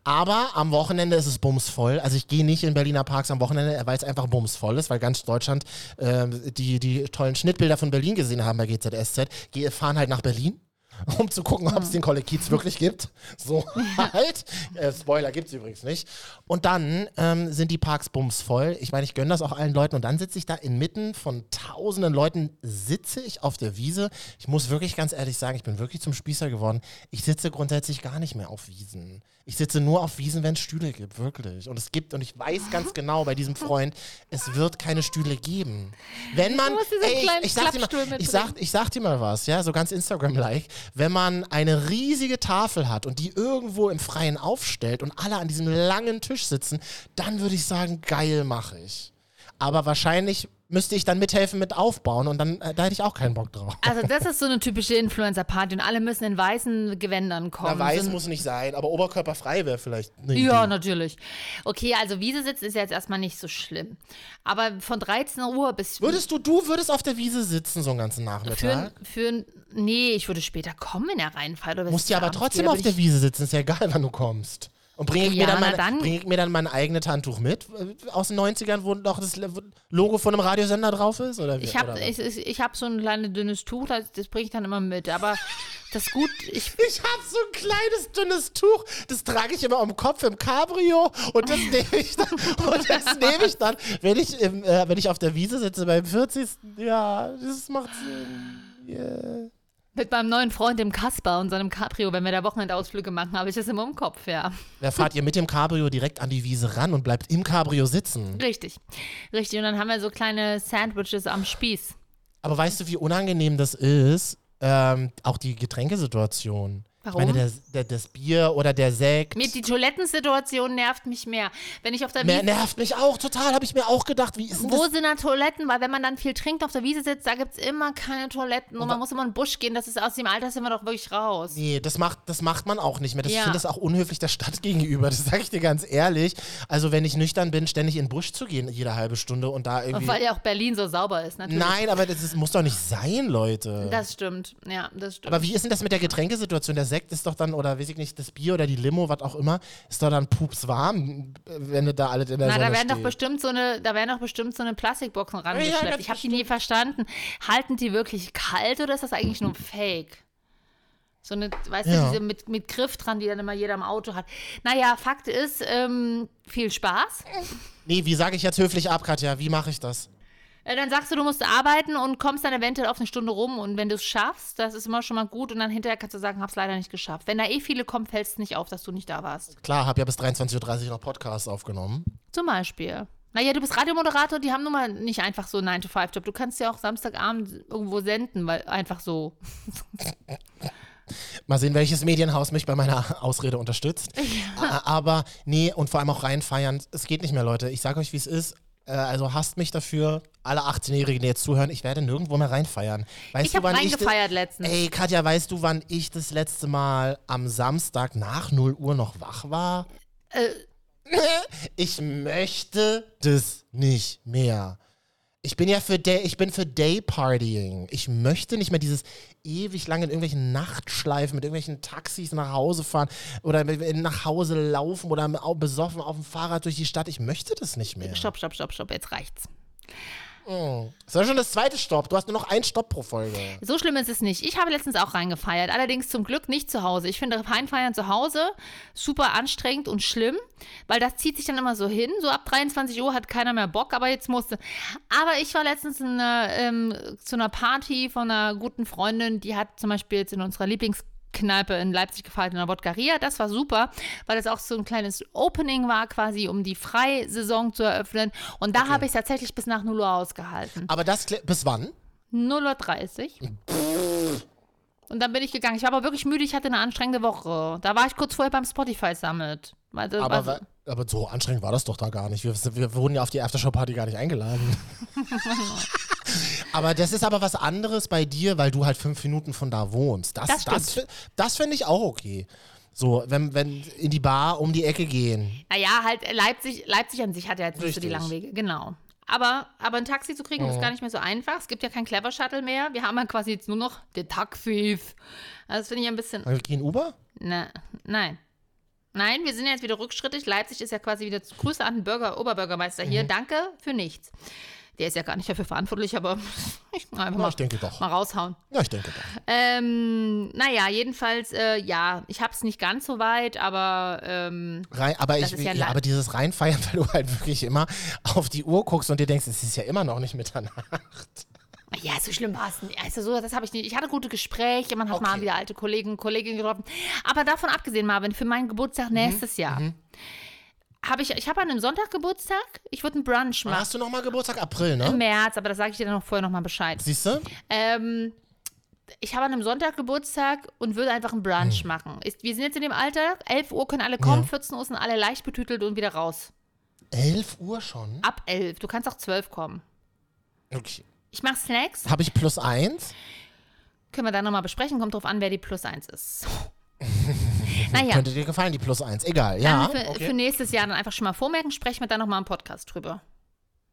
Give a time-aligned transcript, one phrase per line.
[0.05, 2.01] Aber am Wochenende ist es bumsvoll.
[2.01, 4.99] Also ich gehe nicht in Berliner Parks am Wochenende, weil es einfach bumsvoll ist, weil
[4.99, 5.65] ganz Deutschland
[5.99, 10.21] ähm, die, die tollen Schnittbilder von Berlin gesehen haben bei GZSZ, geh, fahren halt nach
[10.21, 10.61] Berlin.
[11.19, 13.09] um zu gucken, ob es den Kolleg Kiez wirklich gibt.
[13.37, 13.65] So
[13.97, 14.45] halt.
[14.75, 16.09] Äh, Spoiler gibt es übrigens nicht.
[16.47, 18.77] Und dann ähm, sind die Parks bumsvoll.
[18.81, 19.97] Ich meine, ich gönne das auch allen Leuten.
[19.97, 24.11] Und dann sitze ich da inmitten von tausenden Leuten, sitze ich auf der Wiese.
[24.39, 26.81] Ich muss wirklich ganz ehrlich sagen, ich bin wirklich zum Spießer geworden.
[27.11, 29.23] Ich sitze grundsätzlich gar nicht mehr auf Wiesen.
[29.45, 31.69] Ich sitze nur auf Wiesen, wenn es Stühle gibt, wirklich.
[31.69, 33.95] Und es gibt, und ich weiß ganz genau bei diesem Freund,
[34.31, 35.93] es wird keine Stühle geben.
[36.35, 39.47] Wenn man, ey, ich, ich, sag dir mal, ich, sag, ich sag dir mal was,
[39.47, 44.37] ja, so ganz Instagram-like, wenn man eine riesige Tafel hat und die irgendwo im Freien
[44.37, 46.79] aufstellt und alle an diesem langen Tisch sitzen,
[47.17, 49.13] dann würde ich sagen, geil mache ich.
[49.59, 53.15] Aber wahrscheinlich müsste ich dann mithelfen mit aufbauen und dann, äh, da hätte ich auch
[53.15, 53.77] keinen Bock drauf.
[53.83, 57.75] Also das ist so eine typische Influencer-Party und alle müssen in weißen Gewändern kommen.
[57.79, 60.69] Na, weiß So- muss nicht sein, aber oberkörperfrei wäre vielleicht eine Ja, Idee.
[60.69, 61.17] natürlich.
[61.65, 63.97] Okay, also Wiese sitzen ist ja jetzt erstmal nicht so schlimm.
[64.45, 67.99] Aber von 13 Uhr bis Würdest du, du würdest auf der Wiese sitzen so einen
[67.99, 68.93] ganzen für, Nachmittag?
[69.05, 71.79] für nee, ich würde später kommen, wenn er reinfällt.
[71.79, 74.71] Oder Musst ja aber trotzdem auf der Wiese sitzen, ist ja egal, wann du kommst.
[75.03, 77.67] Und bringe ich, Ja, mir dann bring ich mir dann mein eigenes Handtuch mit?
[78.13, 79.35] Aus den 90ern, wo noch das
[79.91, 81.41] Logo von einem Radiosender drauf ist?
[81.41, 84.45] Oder wie, Ich habe ich, ich hab so ein kleines dünnes Tuch, das, das bringe
[84.45, 85.09] ich dann immer mit.
[85.09, 85.35] Aber
[85.93, 89.97] das gut, ich, Ich habe so ein kleines, dünnes Tuch, das trage ich immer am
[89.97, 92.29] Kopf im Cabrio und das nehme ich dann,
[92.73, 95.85] und das nehme ich dann wenn, ich im, äh, wenn ich auf der Wiese sitze
[95.85, 96.49] beim 40.
[96.77, 98.61] Ja, das macht Sinn.
[98.89, 99.51] Yeah.
[99.95, 103.51] Mit meinem neuen Freund, dem Kasper und seinem Cabrio, wenn wir da Wochenendausflüge machen, habe
[103.51, 104.53] ich das immer im Kopf, ja.
[104.81, 107.85] Da fahrt ihr mit dem Cabrio direkt an die Wiese ran und bleibt im Cabrio
[107.87, 108.39] sitzen.
[108.41, 108.77] Richtig.
[109.33, 109.59] Richtig.
[109.59, 111.95] Und dann haben wir so kleine Sandwiches am Spieß.
[112.43, 114.39] Aber weißt du, wie unangenehm das ist?
[114.61, 116.85] Ähm, auch die Getränkesituation.
[117.05, 117.21] Warum?
[117.23, 119.37] Ich meine, der, der, das Bier oder der Sekt.
[119.37, 121.51] Mir die Toilettensituation nervt mich mehr.
[121.83, 122.47] Wenn ich auf der Mehr Wiese.
[122.47, 124.37] nervt mich auch total, habe ich mir auch gedacht.
[124.37, 124.93] Wie ist Wo das?
[124.93, 125.69] sind da Toiletten?
[125.69, 128.29] Weil wenn man dann viel trinkt auf der Wiese sitzt, da gibt es immer keine
[128.29, 129.75] Toiletten und man muss immer in den Busch gehen.
[129.75, 131.53] Das ist aus dem Alter sind wir doch wirklich raus.
[131.57, 133.23] Nee, das macht, das macht man auch nicht mehr.
[133.23, 133.45] Das, Ich Ja.
[133.45, 135.09] finde das auch unhöflich der Stadt gegenüber.
[135.11, 136.35] Das sage ich dir ganz ehrlich.
[136.69, 139.67] Also, wenn ich nüchtern bin, ständig in den Busch zu gehen, jede halbe Stunde und
[139.67, 140.07] da irgendwie.
[140.07, 141.59] Weil ja auch Berlin so sauber ist, natürlich.
[141.59, 143.89] Nein, aber das ist, muss doch nicht sein, Leute.
[143.91, 144.55] Das stimmt.
[144.69, 145.35] Ja, das stimmt.
[145.35, 146.77] aber wie ist denn das mit der Getränkesituation?
[146.77, 149.23] Der Sekt ist doch dann, oder weiß ich nicht, das Bier oder die Limo, was
[149.23, 152.67] auch immer, ist doch dann pups warm, wenn du da alle in der Na, Sonne
[152.67, 155.85] da werden doch bestimmt so eine, da werden doch bestimmt so eine Plastikboxen rangeschleppt.
[155.85, 157.07] ganz ich habe die nie verstanden.
[157.49, 160.19] Halten die wirklich kalt oder ist das eigentlich nur Fake?
[161.23, 162.03] So eine, weißt Ja.
[162.03, 164.27] du, diese mit, mit Griff dran, die dann immer jeder im Auto hat.
[164.63, 167.25] Naja, Fakt ist, ähm, viel Spaß.
[167.87, 169.39] Nee, wie sage ich jetzt höflich ab, Katja?
[169.39, 170.11] Wie mache ich das?
[170.65, 173.59] Äh, Dann sagst du, du musst arbeiten und kommst dann eventuell auf eine Stunde rum
[173.59, 176.15] und wenn du es schaffst, das ist immer schon mal gut und dann hinterher kannst
[176.15, 177.27] du sagen, hab's leider nicht geschafft.
[177.27, 179.63] Wenn da eh viele kommen, fällt es nicht auf, dass du nicht da warst.
[179.63, 182.05] Klar, habe ja bis 23.30 Uhr noch Podcasts aufgenommen.
[182.33, 183.07] Zum Beispiel.
[183.35, 186.23] Naja, du bist Radiomoderator, die haben nun mal nicht einfach so einen 9-to-5-Job.
[186.25, 189.37] Du kannst ja auch Samstagabend irgendwo senden, weil einfach so.
[191.47, 194.13] Mal sehen, welches Medienhaus mich bei meiner Ausrede unterstützt.
[194.61, 196.83] A- Aber nee, und vor allem auch reinfeiern.
[196.91, 197.69] Es geht nicht mehr, Leute.
[197.71, 198.55] Ich sage euch, wie es ist.
[198.87, 203.05] Äh, Also hasst mich dafür, alle 18-Jährigen, die jetzt zuhören, ich werde nirgendwo mehr reinfeiern.
[203.33, 204.69] Weißt Ich du, habe wann ich reingefeiert letztens.
[204.69, 209.21] Ey, Katja, weißt du, wann ich das letzte Mal am Samstag nach 0 Uhr noch
[209.21, 209.87] wach war?
[210.31, 210.49] Äh.
[211.77, 214.79] Ich möchte das nicht mehr.
[215.45, 217.89] Ich bin ja für Day, ich bin für Daypartying.
[217.91, 219.03] Ich möchte nicht mehr dieses
[219.43, 223.09] ewig lange in irgendwelchen Nachtschleifen mit irgendwelchen Taxis nach Hause fahren
[223.43, 227.09] oder nach Hause laufen oder besoffen auf dem Fahrrad durch die Stadt.
[227.09, 228.15] Ich möchte das nicht mehr.
[228.15, 229.49] Stopp, stopp, stopp, stopp, jetzt reicht's.
[231.07, 232.09] Das war schon das zweite Stopp.
[232.09, 233.37] Du hast nur noch einen Stopp pro Folge.
[233.61, 234.45] So schlimm ist es nicht.
[234.45, 237.09] Ich habe letztens auch reingefeiert, allerdings zum Glück nicht zu Hause.
[237.09, 238.51] Ich finde Reinfeiern zu Hause
[238.95, 240.37] super anstrengend und schlimm,
[240.89, 242.11] weil das zieht sich dann immer so hin.
[242.21, 244.59] So ab 23 Uhr hat keiner mehr Bock, aber jetzt musste.
[245.09, 249.57] Aber ich war letztens in einer, ähm, zu einer Party von einer guten Freundin, die
[249.57, 250.67] hat zum Beispiel jetzt in unserer
[251.33, 253.19] Lieblingskneipe in Leipzig gefeiert, in der Wodkaria.
[253.19, 253.91] Das war super,
[254.27, 258.33] weil das auch so ein kleines Opening war, quasi, um die Freisaison zu eröffnen.
[258.61, 260.85] Und da habe ich tatsächlich bis nach 0 Uhr ausgehalten.
[260.89, 261.91] Aber das bis wann?
[262.33, 264.41] 0.30 Uhr.
[265.09, 265.77] Und dann bin ich gegangen.
[265.77, 267.79] Ich war aber wirklich müde, ich hatte eine anstrengende Woche.
[267.83, 269.75] Da war ich kurz vorher beim Spotify Summit.
[269.93, 270.61] Das Aber, war so- wa-
[270.93, 272.45] aber so anstrengend war das doch da gar nicht.
[272.45, 274.75] Wir, wir wurden ja auf die Aftershow-Party gar nicht eingeladen.
[276.73, 279.93] aber das ist aber was anderes bei dir, weil du halt fünf Minuten von da
[279.93, 280.37] wohnst.
[280.37, 281.07] Das, Das das, stimmt.
[281.37, 282.47] das, finde ich auch okay.
[282.93, 285.65] So, wenn, wenn in die Bar um die Ecke gehen.
[285.71, 288.53] naja, halt Leipzig, Leipzig an sich hat ja jetzt nicht so die langen Wege.
[288.53, 288.95] Genau.
[289.27, 291.59] Aber, aber ein Taxi zu kriegen ist gar nicht mehr so einfach.
[291.59, 292.91] Es gibt ja kein Clever Shuttle mehr.
[292.93, 295.15] Wir haben ja quasi jetzt nur noch den Taxis.
[295.69, 296.45] Also das finde ich ein bisschen.
[296.45, 297.15] Also gehen Uber?
[297.39, 297.71] Ne,
[298.05, 298.39] nein.
[299.15, 300.45] Nein, wir sind ja jetzt wieder rückschrittig.
[300.47, 303.25] Leipzig ist ja quasi wieder zu Grüße an den Bürger, Oberbürgermeister hier.
[303.25, 304.33] Danke für nichts.
[304.99, 306.39] Der ist ja gar nicht dafür verantwortlich, aber
[306.93, 307.99] ich einfach Ja, mal, ich denke doch.
[308.01, 308.55] mal raushauen.
[308.71, 309.43] Ja, ich denke doch.
[309.47, 315.15] Ähm, naja, jedenfalls, äh, ja, ich habe es nicht ganz so weit, aber ähm, Rein,
[315.19, 317.87] aber, ich, ja ja, aber dieses Reinfeiern, weil du halt wirklich immer
[318.35, 320.77] auf die Uhr guckst und dir denkst, es ist ja immer noch nicht Mitternacht.
[322.03, 323.03] ja, so schlimm war es nicht.
[323.03, 323.87] Also so, das habe ich nicht.
[323.87, 325.41] Ich hatte gute Gespräche, man hat mal Okay.
[325.43, 326.85] wieder alte Kollegen und Kolleginnen getroffen.
[327.25, 329.81] Aber davon abgesehen, Marvin, für meinen Geburtstag Mhm, nächstes Jahr
[331.05, 333.79] habe ich, ich habe an einem Sonntag Geburtstag, ich würde einen Brunch machen.
[333.79, 334.61] hast du nochmal Geburtstag?
[334.61, 335.11] April, Im ne?
[335.11, 337.01] März, aber da sage ich dir dann noch vorher noch mal Bescheid.
[337.03, 337.41] Siehst du?
[337.69, 338.33] Ähm,
[339.21, 342.21] ich habe an einem Sonntag Geburtstag und würde einfach einen Brunch machen.
[342.23, 344.49] Ist, wir sind jetzt in dem Alter, 11 Uhr können alle kommen, Ja.
[344.49, 346.53] 14 Uhr sind alle leicht betütelt und wieder raus.
[347.11, 348.19] 11 Uhr schon?
[348.23, 348.79] Ab 11.
[348.79, 349.83] Du kannst auch 12 kommen.
[350.73, 351.05] Okay.
[351.31, 352.09] Ich mache Snacks.
[352.09, 353.13] Habe ich plus eins?
[354.13, 354.99] Können wir dann nochmal besprechen.
[354.99, 356.47] Kommt drauf an, wer die Plus 1 ist.
[357.93, 359.25] Naja, Könnte dir gefallen, die plus eins.
[359.25, 359.87] Egal, ja.
[359.87, 360.27] dann für, okay.
[360.27, 361.71] für nächstes Jahr dann einfach schon mal vormerken.
[361.71, 363.23] Sprechen wir dann nochmal im Podcast drüber.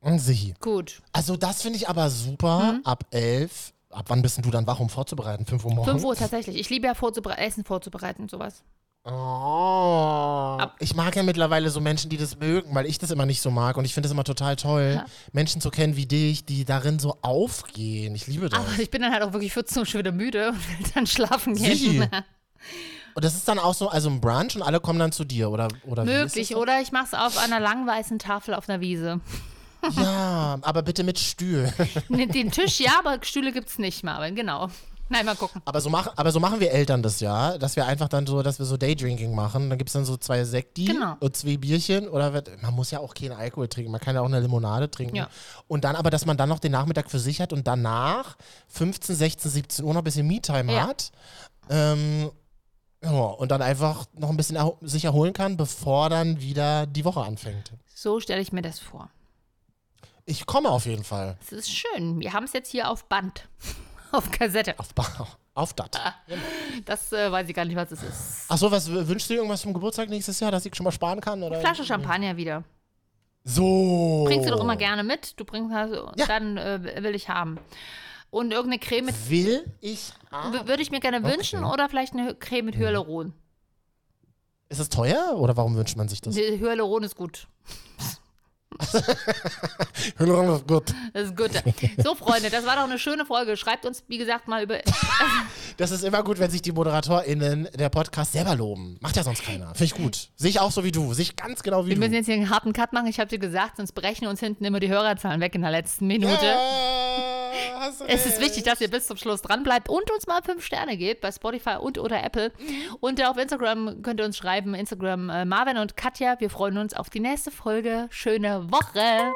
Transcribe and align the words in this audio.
Und 0.01 0.19
Sie. 0.19 0.53
Gut. 0.59 1.01
Also 1.11 1.35
das 1.35 1.61
finde 1.61 1.77
ich 1.77 1.89
aber 1.89 2.09
super. 2.09 2.73
Mhm. 2.73 2.81
Ab 2.85 3.05
11. 3.11 3.73
Ab 3.91 4.05
wann 4.09 4.21
bist 4.21 4.37
denn 4.37 4.43
du 4.43 4.51
dann 4.51 4.67
wach, 4.67 4.79
um 4.79 4.89
vorzubereiten? 4.89 5.45
5 5.45 5.65
Uhr 5.65 5.73
morgens? 5.73 5.91
5 5.93 6.03
Uhr 6.03 6.15
tatsächlich. 6.15 6.57
Ich 6.57 6.69
liebe 6.69 6.87
ja 6.87 6.93
vorzubere 6.93 7.37
Essen 7.37 7.63
vorzubereiten 7.63 8.23
und 8.23 8.31
sowas. 8.31 8.63
Oh. 9.05 10.57
Ich 10.79 10.93
mag 10.93 11.15
ja 11.15 11.23
mittlerweile 11.23 11.69
so 11.69 11.79
Menschen, 11.79 12.09
die 12.09 12.17
das 12.17 12.37
mögen, 12.37 12.75
weil 12.75 12.85
ich 12.85 12.97
das 12.99 13.11
immer 13.11 13.25
nicht 13.25 13.41
so 13.41 13.49
mag. 13.49 13.77
Und 13.77 13.85
ich 13.85 13.93
finde 13.93 14.07
es 14.07 14.11
immer 14.11 14.23
total 14.23 14.55
toll, 14.55 14.93
Ja. 14.97 15.05
Menschen 15.31 15.61
zu 15.61 15.71
kennen 15.71 15.95
wie 15.95 16.05
dich, 16.05 16.45
die 16.45 16.65
darin 16.65 16.99
so 16.99 17.17
aufgehen. 17.21 18.13
Ich 18.13 18.27
liebe 18.27 18.49
das. 18.49 18.59
Aber 18.59 18.79
ich 18.79 18.91
bin 18.91 19.01
dann 19.01 19.11
halt 19.11 19.23
auch 19.23 19.33
wirklich 19.33 19.53
14 19.53 19.79
Uhr 19.79 19.85
schon 19.85 19.99
wieder 19.99 20.11
müde 20.11 20.49
und 20.49 20.79
will 20.79 20.91
dann 20.93 21.07
schlafen 21.07 21.55
Sie. 21.55 22.03
Und 23.19 23.25
das 23.25 23.35
ist 23.35 23.49
dann 23.49 23.59
auch 23.59 23.73
so, 23.73 23.89
also 23.89 24.09
ein 24.09 24.21
Brunch 24.21 24.55
und 24.55 24.61
alle 24.61 24.79
kommen 24.79 24.97
dann 24.97 25.11
zu 25.11 25.25
dir, 25.25 25.51
oder? 25.51 25.67
oder 25.85 26.05
Möglich, 26.05 26.55
oder 26.55 26.79
ich 26.79 26.93
mache 26.93 27.07
es 27.07 27.13
auf 27.13 27.37
einer 27.37 27.59
lang 27.59 27.85
weißen 27.85 28.17
Tafel 28.17 28.53
auf 28.53 28.69
einer 28.69 28.79
Wiese. 28.79 29.19
Ja, 29.97 30.57
aber 30.61 30.83
bitte 30.83 31.03
mit 31.03 31.19
Stühl. 31.19 31.69
Den 32.09 32.49
Tisch 32.49 32.79
ja, 32.79 32.93
aber 32.97 33.17
Stühle 33.21 33.51
gibt 33.51 33.67
es 33.67 33.77
nicht, 33.77 34.05
Marvin, 34.05 34.35
genau. 34.35 34.69
Nein, 35.09 35.25
mal 35.25 35.35
gucken. 35.35 35.61
Aber 35.65 35.81
so, 35.81 35.89
machen, 35.89 36.13
aber 36.15 36.31
so 36.31 36.39
machen 36.39 36.61
wir 36.61 36.71
Eltern 36.71 37.03
das 37.03 37.19
ja, 37.19 37.57
dass 37.57 37.75
wir 37.75 37.85
einfach 37.87 38.07
dann 38.07 38.25
so, 38.25 38.41
dass 38.41 38.57
wir 38.57 38.65
so 38.65 38.77
Daydrinking 38.77 39.35
machen. 39.35 39.69
Dann 39.69 39.77
gibt 39.77 39.89
es 39.89 39.93
dann 39.95 40.05
so 40.05 40.15
zwei 40.15 40.45
Sekti 40.45 40.85
Genau. 40.85 41.17
und 41.19 41.35
zwei 41.35 41.57
Bierchen. 41.57 42.07
Oder 42.07 42.31
wird, 42.31 42.49
man 42.63 42.73
muss 42.73 42.89
ja 42.91 42.99
auch 42.99 43.13
keinen 43.13 43.33
Alkohol 43.33 43.67
trinken, 43.67 43.91
man 43.91 43.99
kann 43.99 44.15
ja 44.15 44.21
auch 44.21 44.27
eine 44.27 44.39
Limonade 44.39 44.89
trinken. 44.89 45.17
Ja. 45.17 45.27
Und 45.67 45.83
dann 45.83 45.97
aber, 45.97 46.09
dass 46.09 46.25
man 46.25 46.37
dann 46.37 46.47
noch 46.47 46.59
den 46.59 46.71
Nachmittag 46.71 47.11
für 47.11 47.19
sich 47.19 47.41
hat 47.41 47.51
und 47.51 47.67
danach 47.67 48.37
15, 48.69 49.13
16, 49.13 49.51
17 49.51 49.83
Uhr 49.83 49.93
noch 49.93 49.99
ein 50.01 50.05
bisschen 50.05 50.25
Me-Time 50.25 50.71
Ja. 50.71 50.87
hat. 50.87 51.11
Ähm, 51.69 52.31
ja, 53.03 53.09
und 53.11 53.49
dann 53.51 53.61
einfach 53.61 54.05
noch 54.13 54.29
ein 54.29 54.37
bisschen 54.37 54.55
erho 54.55 54.77
sich 54.81 55.05
erholen 55.05 55.33
kann, 55.33 55.57
bevor 55.57 56.09
dann 56.09 56.39
wieder 56.41 56.85
die 56.85 57.05
Woche 57.05 57.21
anfängt. 57.21 57.71
So 57.93 58.19
stelle 58.19 58.41
ich 58.41 58.51
mir 58.51 58.61
das 58.61 58.79
vor. 58.79 59.09
Ich 60.25 60.45
komme 60.45 60.69
auf 60.69 60.85
jeden 60.85 61.03
Fall. 61.03 61.37
Es 61.41 61.51
ist 61.51 61.71
schön. 61.71 62.19
Wir 62.19 62.33
haben 62.33 62.43
es 62.45 62.53
jetzt 62.53 62.69
hier 62.69 62.89
auf 62.89 63.05
Band. 63.05 63.47
Auf 64.11 64.31
Kassette. 64.31 64.73
Auf, 64.79 64.91
Ba- 64.95 65.27
auf 65.53 65.73
das. 65.73 65.87
Das 66.85 67.13
äh, 67.13 67.31
weiß 67.31 67.47
ich 67.47 67.53
gar 67.55 67.63
nicht, 67.65 67.75
was 67.75 67.91
es 67.91 68.01
ist. 68.01 68.45
Achso, 68.49 68.71
was 68.71 68.89
wünschst 68.91 69.29
du 69.29 69.33
dir 69.33 69.37
irgendwas 69.37 69.61
zum 69.61 69.71
Geburtstag 69.71 70.09
nächstes 70.09 70.39
Jahr, 70.39 70.49
dass 70.49 70.65
ich 70.65 70.75
schon 70.75 70.83
mal 70.83 70.91
sparen 70.91 71.21
kann? 71.21 71.43
Oder? 71.43 71.59
Flasche 71.59 71.85
Champagner 71.85 72.35
wieder. 72.35 72.63
So. 73.43 74.23
Bringst 74.25 74.47
du 74.49 74.51
doch 74.53 74.61
immer 74.61 74.77
gerne 74.77 75.03
mit. 75.03 75.39
Du 75.39 75.45
bringst 75.45 75.71
also, 75.75 76.11
Ja. 76.15 76.25
dann 76.25 76.57
äh, 76.57 77.03
will 77.03 77.13
ich 77.13 77.29
haben. 77.29 77.59
Und 78.31 78.51
irgendeine 78.51 78.79
Creme 78.79 79.05
mit. 79.07 79.29
Will 79.29 79.65
ich 79.81 80.11
haben? 80.31 80.67
Würde 80.67 80.81
ich 80.81 80.91
mir 80.91 80.99
gerne 80.99 81.23
wünschen 81.23 81.63
oder 81.63 81.89
vielleicht 81.89 82.13
eine 82.13 82.35
Creme 82.35 82.65
mit 82.65 82.75
Hyaluron. 82.77 83.33
Ist 84.69 84.79
es 84.79 84.89
teuer 84.89 85.35
oder 85.35 85.57
warum 85.57 85.75
wünscht 85.75 85.97
man 85.97 86.07
sich 86.07 86.21
das? 86.21 86.35
Hyaluron 86.35 87.03
ist 87.03 87.15
gut. 87.15 87.47
Gut. 90.67 90.93
Das 91.13 91.23
ist 91.23 91.37
gut. 91.37 91.51
So, 92.03 92.15
Freunde, 92.15 92.49
das 92.49 92.65
war 92.65 92.75
doch 92.75 92.83
eine 92.83 92.99
schöne 92.99 93.25
Folge. 93.25 93.57
Schreibt 93.57 93.85
uns, 93.85 94.03
wie 94.07 94.17
gesagt, 94.17 94.47
mal 94.47 94.63
über. 94.63 94.79
Das 95.77 95.91
ist 95.91 96.03
immer 96.03 96.23
gut, 96.23 96.39
wenn 96.39 96.51
sich 96.51 96.61
die 96.61 96.73
ModeratorInnen 96.73 97.69
der 97.73 97.87
Podcast 97.89 98.33
selber 98.33 98.55
loben. 98.55 98.97
Macht 98.99 99.15
ja 99.15 99.23
sonst 99.23 99.43
keiner. 99.43 99.67
Finde 99.67 99.85
ich 99.85 99.93
gut. 99.93 100.29
Sehe 100.35 100.49
ich 100.49 100.59
auch 100.59 100.71
so 100.71 100.83
wie 100.83 100.91
du. 100.91 101.13
Sehe 101.13 101.23
ich 101.23 101.35
ganz 101.37 101.63
genau 101.63 101.85
wie 101.85 101.89
Wir 101.89 101.95
du. 101.95 102.01
müssen 102.01 102.13
jetzt 102.15 102.25
hier 102.25 102.35
einen 102.35 102.49
harten 102.49 102.73
Cut 102.73 102.91
machen. 102.91 103.07
Ich 103.07 103.17
habe 103.19 103.29
dir 103.29 103.39
gesagt, 103.39 103.77
sonst 103.77 103.93
brechen 103.93 104.27
uns 104.27 104.41
hinten 104.41 104.65
immer 104.65 104.81
die 104.81 104.89
Hörerzahlen 104.89 105.39
weg 105.39 105.55
in 105.55 105.61
der 105.61 105.71
letzten 105.71 106.07
Minute. 106.07 106.45
Ja, 106.45 106.57
Es 108.07 108.25
ist 108.25 108.41
wichtig, 108.41 108.63
dass 108.63 108.81
ihr 108.81 108.89
bis 108.89 109.07
zum 109.07 109.17
Schluss 109.17 109.41
dran 109.41 109.63
bleibt 109.63 109.89
und 109.89 110.11
uns 110.11 110.27
mal 110.27 110.41
fünf 110.43 110.65
Sterne 110.65 110.97
gebt 110.97 111.21
bei 111.21 111.31
Spotify 111.31 111.77
und 111.79 111.97
oder 111.97 112.23
Apple. 112.23 112.51
Und 112.99 113.19
äh, 113.19 113.25
auf 113.25 113.37
Instagram 113.37 114.01
könnt 114.01 114.19
ihr 114.19 114.25
uns 114.25 114.37
schreiben, 114.37 114.73
Instagram 114.75 115.29
äh, 115.29 115.45
Marvin 115.45 115.77
und 115.77 115.95
Katja. 115.97 116.35
Wir 116.39 116.49
freuen 116.49 116.77
uns 116.77 116.93
auf 116.93 117.09
die 117.09 117.19
nächste 117.19 117.51
Folge. 117.51 118.07
Schöne 118.09 118.68
Woche. 118.69 119.33